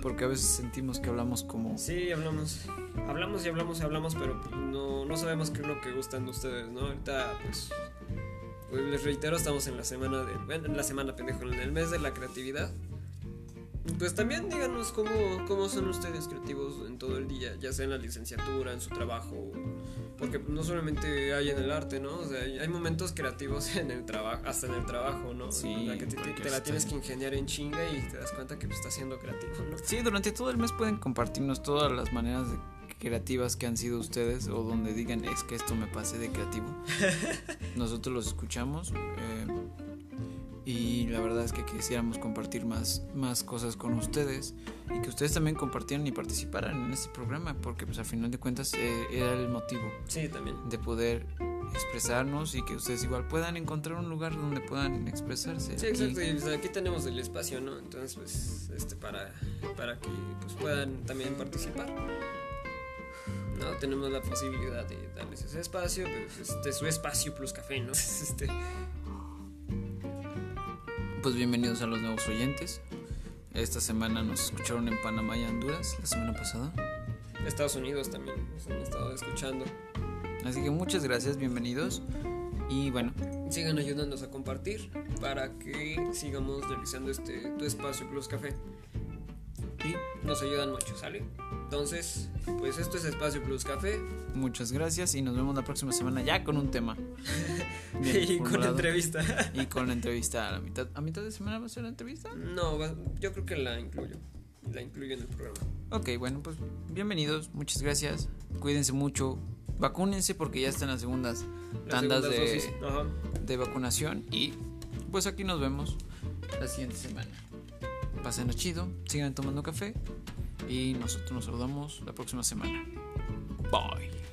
[0.00, 1.76] porque a veces sentimos que hablamos como...
[1.78, 2.66] Sí, hablamos.
[3.08, 6.30] Hablamos y hablamos y hablamos, pero no, no sabemos qué es lo que gustan de
[6.30, 6.82] ustedes, ¿no?
[6.82, 7.70] Ahorita, pues,
[8.70, 10.36] pues, les reitero, estamos en la semana de.
[10.46, 12.72] Bueno, en la semana, pendejo, en el mes de la creatividad.
[13.98, 15.10] Pues también díganos cómo,
[15.48, 18.90] cómo son ustedes creativos en todo el día, ya sea en la licenciatura, en su
[18.90, 19.50] trabajo.
[20.18, 22.18] Porque no solamente hay en el arte, ¿no?
[22.18, 25.50] O sea, hay, momentos creativos en el trabajo, hasta en el trabajo, ¿no?
[25.50, 28.32] Sí, En la que te, te- la tienes que ingeniar en chinga y te das
[28.32, 29.78] cuenta que pues, estás siendo creativo, ¿no?
[29.82, 32.58] Sí, durante todo el mes pueden compartirnos todas las maneras de-
[32.98, 36.66] creativas que han sido ustedes o donde digan es que esto me pasé de creativo.
[37.76, 39.46] Nosotros los escuchamos eh,
[40.66, 44.52] y la verdad es que quisiéramos compartir más, más cosas con ustedes
[44.94, 48.38] y que ustedes también compartieran y participaran en este programa porque pues al final de
[48.38, 50.68] cuentas eh, era el motivo Sí, también.
[50.68, 51.24] de poder
[51.72, 55.78] expresarnos y que ustedes igual puedan encontrar un lugar donde puedan expresarse.
[55.78, 56.20] Sí, Y- exacto.
[56.22, 57.78] Y, pues, aquí tenemos el espacio, ¿no?
[57.78, 59.32] Entonces, pues, este, para,
[59.76, 60.08] para que
[60.40, 61.88] pues, puedan también participar.
[63.58, 63.70] ¿No?
[63.80, 66.06] Tenemos la posibilidad de darles ese espacio,
[66.36, 67.92] pues, este, su espacio plus café, ¿no?
[68.22, 68.46] Este,
[71.26, 72.80] Pues bienvenidos a los nuevos oyentes.
[73.52, 76.72] Esta semana nos escucharon en Panamá y Honduras, la semana pasada.
[77.44, 79.64] Estados Unidos también nos han estado escuchando.
[80.44, 82.00] Así que muchas gracias, bienvenidos.
[82.70, 83.12] Y bueno,
[83.50, 84.88] Sigan ayudándonos a compartir
[85.20, 88.54] para que sigamos realizando este tu espacio plus café.
[89.84, 91.22] Y nos ayudan mucho, ¿sale?
[91.64, 94.00] Entonces, pues esto es Espacio Plus Café
[94.36, 96.96] muchas gracias y nos vemos la próxima semana ya con un tema.
[98.00, 98.72] bien y con formulado.
[98.72, 99.52] entrevista.
[99.54, 100.88] Y con la entrevista a la mitad.
[100.94, 102.34] ¿A mitad de semana va a ser la entrevista?
[102.34, 102.78] No,
[103.18, 104.16] yo creo que la incluyo.
[104.72, 105.58] La incluyo en el programa.
[105.90, 106.56] Ok, bueno, pues
[106.90, 108.28] bienvenidos, muchas gracias.
[108.60, 109.38] Cuídense mucho.
[109.78, 111.44] Vacúnense porque ya están las segundas
[111.84, 112.64] Las tandas segundas
[113.36, 114.24] de, de vacunación.
[114.30, 114.54] Y
[115.10, 115.96] pues aquí nos vemos
[116.60, 117.28] la siguiente semana.
[118.26, 119.94] Pasen chido, sigan tomando café
[120.68, 122.84] y nosotros nos saludamos la próxima semana.
[123.70, 124.25] Bye.